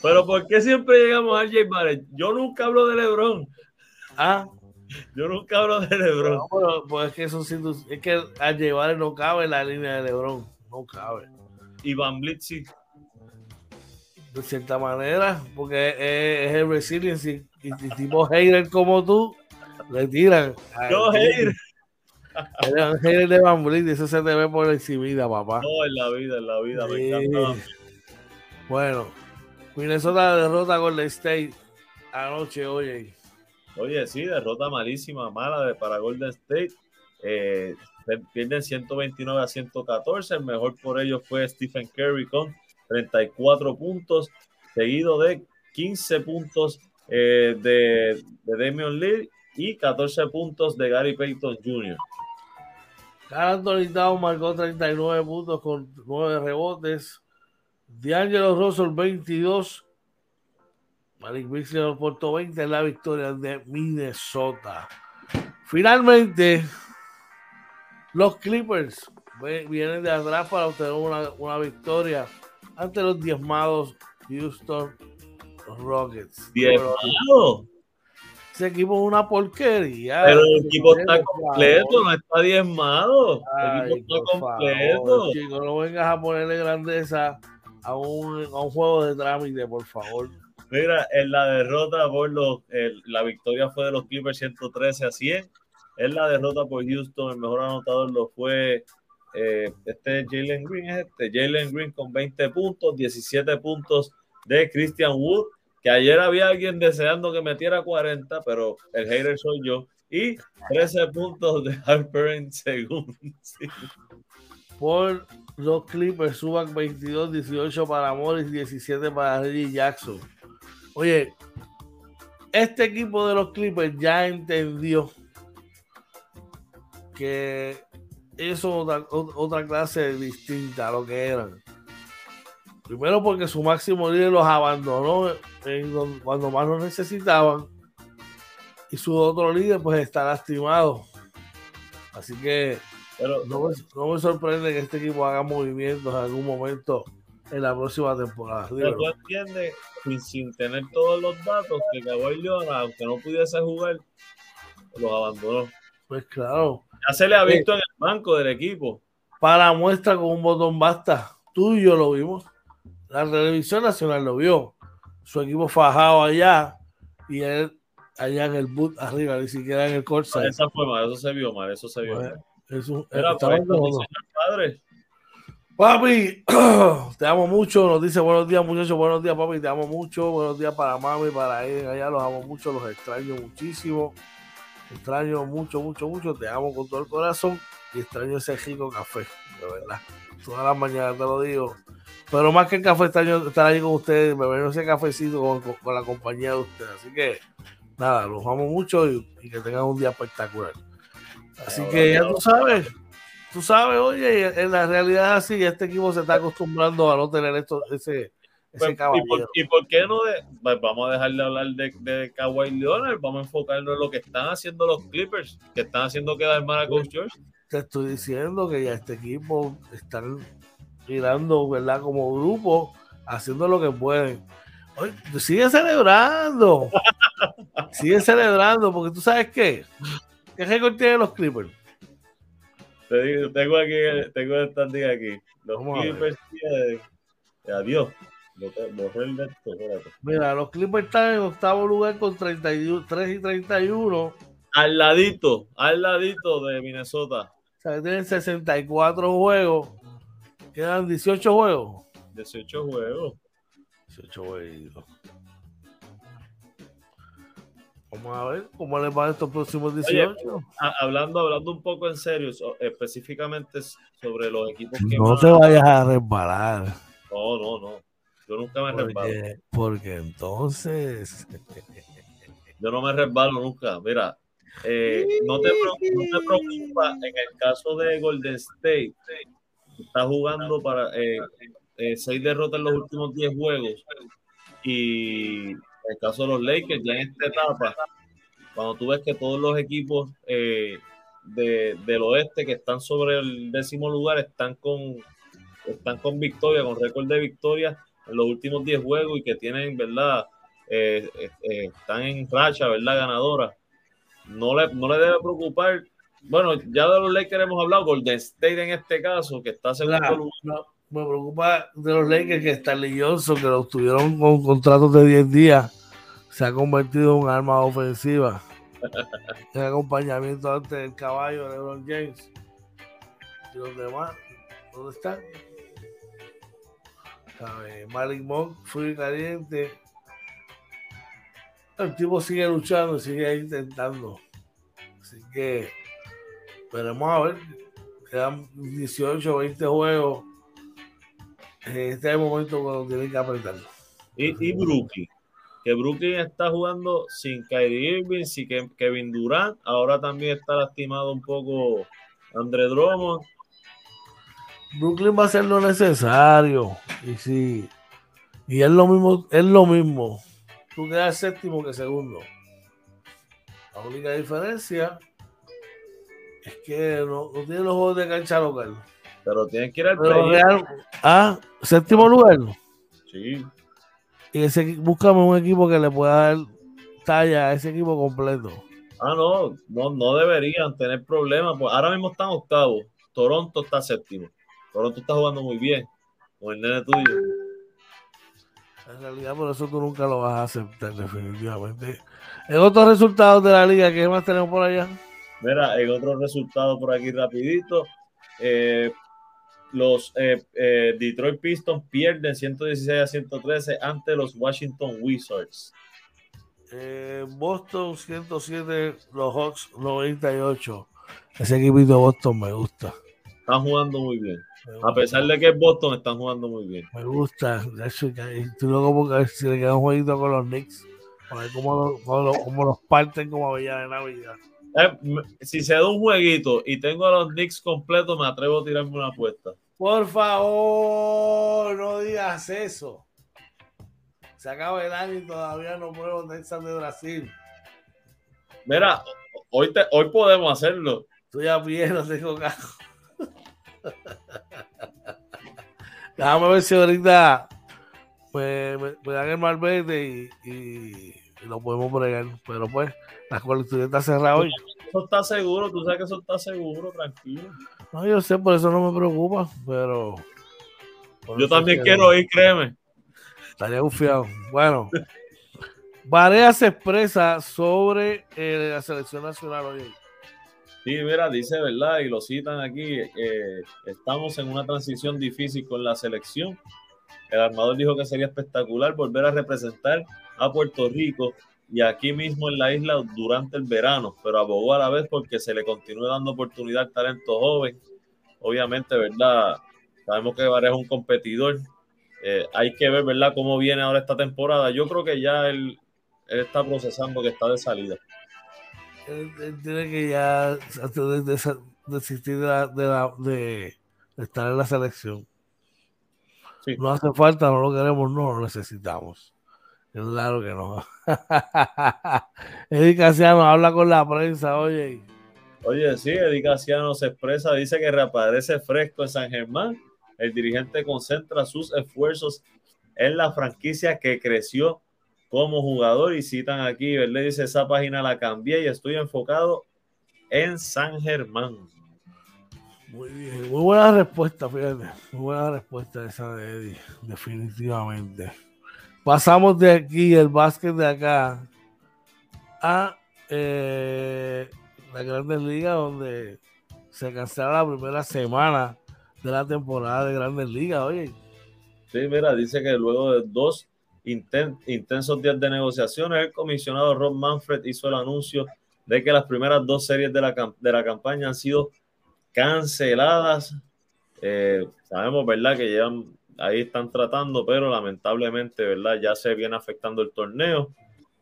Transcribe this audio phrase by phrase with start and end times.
[0.00, 2.04] Pero ¿por qué siempre llegamos a AJ Barrett?
[2.12, 3.48] Yo nunca hablo de LeBron.
[4.16, 4.46] Ah.
[5.16, 6.36] Yo nunca hablo de LeBron.
[6.36, 9.96] No, pero, pues es que eso es que AJ Barrett no cabe en la línea
[9.96, 10.46] de LeBron.
[10.70, 11.28] No cabe.
[11.82, 12.64] Y Van Blitz sí.
[14.32, 17.44] De cierta manera, porque es, el resiliency.
[17.62, 19.36] Y, tipo hater como tú,
[19.90, 20.54] le tiran.
[20.90, 21.54] Yo hater.
[22.66, 25.60] El ángel de Van eso se te ve por exhibida, papá.
[25.62, 27.62] No, en la vida, en la vida, me encanta.
[28.68, 29.08] Bueno,
[29.76, 31.52] Minnesota derrota con Golden State
[32.14, 33.12] anoche, oye.
[33.76, 36.72] Oye, sí, derrota malísima, mala de, para Golden State.
[37.22, 37.74] Eh,
[38.32, 40.34] pierden 129 a 114.
[40.34, 42.54] El mejor por ellos fue Stephen Curry con
[42.88, 44.30] 34 puntos,
[44.74, 45.42] seguido de
[45.72, 51.96] 15 puntos eh, de, de Damian Lee y 14 puntos de Gary Payton Jr.
[53.28, 53.62] Carl
[53.92, 57.22] Towns marcó 39 puntos con 9 rebotes.
[57.86, 59.84] D'Angelo Russell 22.
[61.20, 64.88] Malik Beasley aportó 20 en la victoria de Minnesota.
[65.66, 66.64] Finalmente,
[68.12, 69.10] los Clippers
[69.68, 72.26] vienen de atrás para obtener una, una victoria
[72.76, 73.96] ante los diezmados
[74.28, 74.96] Houston
[75.78, 76.52] Rockets.
[76.52, 77.66] ¿Diezmados?
[78.54, 80.22] Ese equipo es una porquería.
[80.26, 83.42] Pero el equipo está completo, no está diezmado.
[83.60, 85.32] el equipo está completo.
[85.32, 87.40] Chico, no vengas a ponerle grandeza
[87.82, 90.30] a un, a un juego de trámite, por favor.
[90.70, 92.60] Mira, en la derrota por los,
[93.06, 95.50] la victoria fue de los Clippers 113 a 100.
[95.96, 98.84] En la derrota por Houston, el mejor anotador lo fue
[99.34, 104.12] eh, este Jalen Green, es este Jalen Green con 20 puntos, 17 puntos
[104.46, 105.46] de Christian Wood
[105.84, 109.86] que ayer había alguien deseando que metiera 40, pero el hater soy yo.
[110.08, 110.36] Y
[110.70, 113.12] 13 puntos de Harper en segundo.
[114.78, 115.26] Por
[115.56, 120.18] los Clippers suban 22, 18 para Morris, 17 para Reggie Jackson.
[120.94, 121.34] Oye,
[122.50, 125.10] este equipo de los Clippers ya entendió
[127.14, 127.76] que
[128.38, 131.62] eso es otra, clase distinta a lo que eran.
[132.84, 135.32] Primero porque su máximo líder los abandonó
[136.22, 137.66] cuando más lo necesitaban.
[138.90, 141.04] Y su otro líder pues está lastimado.
[142.12, 142.78] Así que
[143.46, 147.04] no, me, sorprende que este equipo haga movimientos en algún momento
[147.50, 148.68] en la próxima temporada.
[148.68, 149.74] Pero tú entiendes,
[150.24, 153.96] sin, tener todos los datos, que Kawhi Leonard, aunque no pudiese jugar,
[154.96, 155.70] los abandonó.
[156.06, 156.84] Pues claro.
[157.08, 159.02] Ya se le ha visto en el banco del equipo.
[159.40, 161.36] Para muestra con un botón basta.
[161.54, 162.44] Tú y yo lo vimos.
[163.14, 164.74] La televisión nacional lo vio.
[165.22, 166.76] Su equipo fajado allá
[167.28, 167.78] y él
[168.18, 170.44] allá en el boot arriba, ni siquiera en el corsa.
[170.44, 172.44] Eso fue mal, eso se vio mal, eso se vio mal.
[172.68, 173.60] Eso, Era, pues,
[174.48, 174.82] padre.
[175.76, 176.44] Papi,
[177.16, 177.86] te amo mucho.
[177.86, 178.98] Nos dice buenos días, muchachos.
[178.98, 179.60] Buenos días, papi.
[179.60, 180.32] Te amo mucho.
[180.32, 181.86] Buenos días para mami, para él.
[181.86, 184.12] Allá los amo mucho, los extraño muchísimo.
[184.90, 186.34] Extraño mucho, mucho, mucho.
[186.34, 187.60] Te amo con todo el corazón
[187.94, 190.00] y extraño ese rico café, de verdad.
[190.44, 191.74] Todas las mañanas te lo digo.
[192.30, 196.02] Pero más que el café, extraño estar ahí con ustedes, beber ese cafecito con, la
[196.02, 196.90] compañía de ustedes.
[196.96, 197.38] Así que,
[197.96, 200.72] nada, los amo mucho y, que tengan un día espectacular.
[201.66, 202.88] Así que ya tú sabes,
[203.52, 207.54] tú sabes, oye, en la realidad así, este equipo se está acostumbrando a no tener
[207.54, 208.32] esto, ese,
[208.76, 208.96] pues,
[209.54, 210.18] ¿y, por, qué no
[210.60, 213.20] pues, vamos a dejar de hablar de, de Kawhi Leonard?
[213.20, 216.80] Vamos a enfocarnos en lo que están haciendo los Clippers, que están haciendo quedar mal
[216.80, 217.38] a Coach George.
[217.74, 220.38] Te estoy diciendo que ya este equipo están
[221.08, 222.02] girando, ¿verdad?
[222.02, 222.92] Como grupo,
[223.26, 224.46] haciendo lo que pueden.
[224.94, 226.88] Oye, sigue celebrando.
[227.90, 229.84] sigue celebrando, porque tú sabes qué.
[230.56, 231.68] ¿Qué récord tienen los Clippers?
[233.08, 235.40] Te digo, tengo aquí, tengo standing aquí.
[235.64, 237.00] Los Clippers tienen.
[237.76, 238.12] Adiós.
[240.22, 244.32] Mira, los Clippers están en octavo lugar con 33 y 31.
[244.74, 247.50] Al ladito, al ladito de Minnesota.
[247.84, 249.90] Sea, tienen 64 juegos.
[250.72, 252.06] Quedan 18 juegos.
[252.34, 253.34] 18 juegos.
[254.08, 255.04] 18 juegos.
[258.10, 260.34] Vamos a ver cómo les van estos próximos 18.
[261.00, 265.18] hablando, hablando un poco en serio, específicamente sobre los equipos que.
[265.18, 266.86] No te vayas a resbalar.
[267.30, 268.00] No, no, no.
[268.48, 269.30] Yo nunca me resbalo.
[269.70, 271.46] Porque entonces.
[272.80, 274.00] Yo no me resbalo nunca.
[274.00, 274.38] Mira,
[274.82, 279.14] eh, no, te, preocupes en el caso de Golden State.
[279.98, 281.38] Está jugando para eh,
[281.96, 284.04] eh, seis derrotas en los últimos diez juegos.
[284.82, 287.96] Y en el caso de los Lakers, ya en esta etapa,
[288.74, 290.98] cuando tú ves que todos los equipos de,
[291.54, 295.16] del oeste que están sobre el décimo lugar están con,
[295.86, 299.96] están con victoria, con récord de victoria en los últimos 10 juegos y que tienen,
[299.96, 300.46] ¿verdad?
[300.88, 303.16] Eh, eh, eh, están en racha, ¿verdad?
[303.16, 303.76] Ganadora.
[304.46, 306.04] No le, no le debe preocupar.
[306.42, 310.18] Bueno, ya de los Lakers hemos hablado, Golden State en este caso, que está segundo
[310.36, 310.84] lugar.
[311.10, 315.50] me preocupa de los Lakers que está Johnson, que lo tuvieron con contratos de 10
[315.50, 318.62] días, se ha convertido en un arma ofensiva.
[319.74, 322.50] el acompañamiento antes del caballo de LeBron James.
[323.74, 324.32] ¿Y los demás?
[324.92, 325.38] ¿Dónde están?
[328.08, 329.90] Malik Monk fue caliente.
[331.96, 334.38] El tipo sigue luchando, sigue intentando.
[335.20, 335.88] Así que
[336.92, 337.56] veremos a ver.
[338.30, 340.44] Quedan 18, 20 juegos.
[341.86, 343.86] Este es el momento cuando tienen que apretarlo.
[344.36, 345.28] Y, y Brooklyn,
[345.84, 349.78] que Brooklyn está jugando sin Kyrie Irving, sin Kevin Durant.
[349.84, 352.06] Ahora también está lastimado un poco
[352.54, 353.44] André Drummond.
[354.98, 356.96] Brooklyn va a hacer lo necesario.
[357.24, 357.88] Y sí.
[358.66, 360.40] Y es lo mismo, es lo mismo.
[360.94, 362.40] Tú quedas séptimo que segundo.
[363.94, 365.18] La única diferencia
[366.64, 368.96] es que no, no tiene los juegos de cancha local.
[369.44, 370.86] Pero tienen que ir al Real,
[371.22, 372.56] Ah, séptimo lugar.
[373.30, 373.64] Sí.
[374.52, 376.66] Y ese, búscame un equipo que le pueda dar
[377.24, 378.70] talla a ese equipo completo.
[379.20, 381.76] Ah, no, no, no deberían tener problemas.
[381.78, 383.04] Pues ahora mismo están octavos.
[383.32, 384.48] Toronto está séptimo.
[384.92, 386.06] Toronto está jugando muy bien
[386.60, 387.53] con el nene tuyo.
[389.06, 392.18] En realidad, por eso tú nunca lo vas a aceptar, definitivamente.
[392.68, 395.06] En otros resultados de la liga, ¿qué más tenemos por allá?
[395.60, 398.04] Mira, en otros resultados por aquí rapidito.
[398.60, 399.12] Eh,
[399.92, 405.92] los eh, eh, Detroit Pistons pierden 116 a 113 ante los Washington Wizards.
[407.56, 411.08] Boston 107, los Hawks 98.
[411.58, 413.12] Ese equipito de Boston me gusta.
[413.64, 414.62] Están jugando muy bien.
[415.02, 417.08] A pesar de que Boston están jugando muy bien.
[417.14, 417.82] Me gusta.
[418.04, 418.34] Estoy
[418.82, 421.06] loco porque si le queda un jueguito con los Knicks.
[421.48, 424.54] A ver cómo, cómo, los parten como bella de Navidad.
[424.98, 425.18] Eh,
[425.62, 429.12] si se da un jueguito y tengo a los Knicks completos, me atrevo a tirarme
[429.12, 429.70] una apuesta.
[429.96, 433.24] Por favor, no digas eso.
[434.58, 437.50] Se acaba el año y todavía no pruebo Texas de Brasil.
[438.84, 439.24] Mira,
[439.70, 441.24] hoy, te, hoy podemos hacerlo.
[441.44, 443.03] Estoy a pie, no tengo cajo.
[446.36, 447.68] Déjame ver si ahorita
[448.52, 451.34] me, me, dan el malvete y, y,
[451.66, 452.46] lo podemos bregar.
[452.66, 453.12] Pero pues,
[453.50, 454.70] la colectura está cerrada hoy.
[455.08, 457.70] Eso está seguro, tú sabes que eso está seguro, tranquilo.
[458.12, 460.34] No, yo sé, por eso no me preocupa, pero.
[461.58, 462.96] Yo también quiero ir, créeme.
[463.70, 464.46] Estaría confiado.
[464.72, 465.10] Bueno.
[466.26, 470.14] Varea se expresa sobre eh, la selección nacional hoy.
[471.04, 473.18] Sí, mira, dice verdad, y lo citan aquí,
[474.06, 476.78] estamos en una transición difícil con la selección.
[477.50, 480.24] El armador dijo que sería espectacular volver a representar
[480.56, 481.52] a Puerto Rico
[481.92, 485.58] y aquí mismo en la isla durante el verano, pero abogó a la vez porque
[485.58, 488.00] se le continúe dando oportunidad al talento joven.
[488.60, 489.76] Obviamente, ¿verdad?
[490.24, 491.80] Sabemos que Varea es un competidor.
[492.42, 494.90] Eh, hay que ver, ¿verdad?, cómo viene ahora esta temporada.
[494.90, 495.98] Yo creo que ya él,
[496.48, 498.16] está procesando que está de salida
[499.26, 500.76] tiene que ya
[502.06, 503.94] desistir de, de,
[504.36, 505.46] estar en la selección.
[506.98, 509.54] No hace falta, no lo queremos, no lo necesitamos.
[510.12, 511.04] Claro que no.
[512.90, 515.20] Eddie Casiano habla con la prensa, oye.
[515.84, 520.00] Oye, sí, Eddie Casiano se expresa, dice que reaparece fresco en San Germán.
[520.38, 522.62] El dirigente concentra sus esfuerzos
[523.16, 525.00] en la franquicia que creció
[525.54, 529.84] como jugador y citan aquí, le dice, esa página la cambié y estoy enfocado
[530.50, 531.76] en San Germán.
[533.06, 538.50] Muy bien, muy buena respuesta, fíjate, muy buena respuesta esa de Eddie, definitivamente.
[539.22, 541.64] Pasamos de aquí, el básquet de acá,
[542.82, 543.16] a
[543.48, 544.68] eh,
[545.12, 546.58] la Grandes Ligas, donde
[547.10, 548.98] se cancela la primera semana
[549.40, 551.32] de la temporada de Grandes Ligas, oye.
[552.10, 553.88] Sí, mira, dice que luego de dos
[554.24, 558.66] intensos días de negociaciones, el comisionado Rob Manfred hizo el anuncio
[559.06, 561.90] de que las primeras dos series de la, de la campaña han sido
[562.52, 563.76] canceladas.
[564.40, 566.10] Eh, sabemos, ¿verdad?, que ya
[566.58, 570.94] ahí están tratando, pero lamentablemente, ¿verdad?, ya se viene afectando el torneo.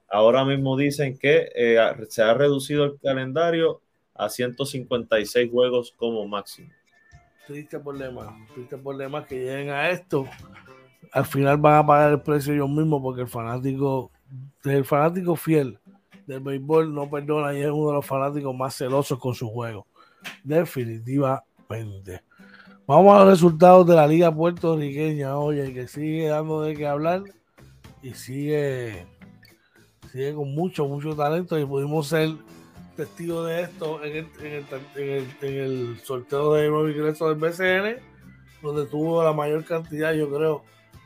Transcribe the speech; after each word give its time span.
Ahora 0.08 0.44
mismo 0.44 0.76
dicen 0.76 1.16
que 1.16 1.50
eh, 1.54 1.78
se 2.08 2.22
ha 2.22 2.34
reducido 2.34 2.84
el 2.84 2.98
calendario 3.00 3.80
a 4.14 4.28
156 4.28 5.50
juegos 5.50 5.92
como 5.96 6.26
máximo. 6.26 6.70
Triste 7.46 7.78
problema, 7.78 8.36
triste 8.54 8.76
problema 8.76 9.24
que 9.24 9.36
lleguen 9.36 9.70
a 9.70 9.90
esto 9.90 10.26
al 11.12 11.26
final 11.26 11.56
van 11.58 11.76
a 11.76 11.86
pagar 11.86 12.12
el 12.12 12.20
precio 12.20 12.54
ellos 12.54 12.70
mismos 12.70 13.02
porque 13.02 13.22
el 13.22 13.28
fanático, 13.28 14.10
el 14.64 14.84
fanático 14.84 15.36
fiel 15.36 15.78
del 16.26 16.40
béisbol 16.40 16.94
no 16.94 17.10
perdona 17.10 17.52
y 17.54 17.62
es 17.62 17.70
uno 17.70 17.88
de 17.88 17.94
los 17.94 18.06
fanáticos 18.06 18.54
más 18.54 18.76
celosos 18.76 19.18
con 19.18 19.34
su 19.34 19.48
juego. 19.48 19.86
Definitivamente. 20.44 22.22
Vamos 22.86 23.14
a 23.14 23.20
los 23.20 23.28
resultados 23.28 23.86
de 23.86 23.94
la 23.94 24.06
liga 24.06 24.34
puertorriqueña, 24.34 25.36
oye, 25.38 25.72
que 25.72 25.88
sigue 25.88 26.28
dando 26.28 26.62
de 26.62 26.74
qué 26.74 26.86
hablar 26.86 27.22
y 28.02 28.14
sigue, 28.14 29.06
sigue 30.10 30.34
con 30.34 30.54
mucho, 30.54 30.86
mucho 30.86 31.14
talento 31.14 31.58
y 31.58 31.64
pudimos 31.64 32.08
ser 32.08 32.30
testigos 32.96 33.46
de 33.46 33.62
esto 33.62 34.02
en 34.04 34.28
el, 35.40 35.98
sorteo 36.02 36.54
de 36.54 36.68
nuevo 36.68 36.88
ingreso 36.88 37.28
del 37.28 37.38
BCN, 37.38 38.02
donde 38.62 38.86
tuvo 38.86 39.22
la 39.22 39.32
mayor 39.32 39.64
cantidad, 39.64 40.12
yo 40.12 40.28
creo, 40.28 40.64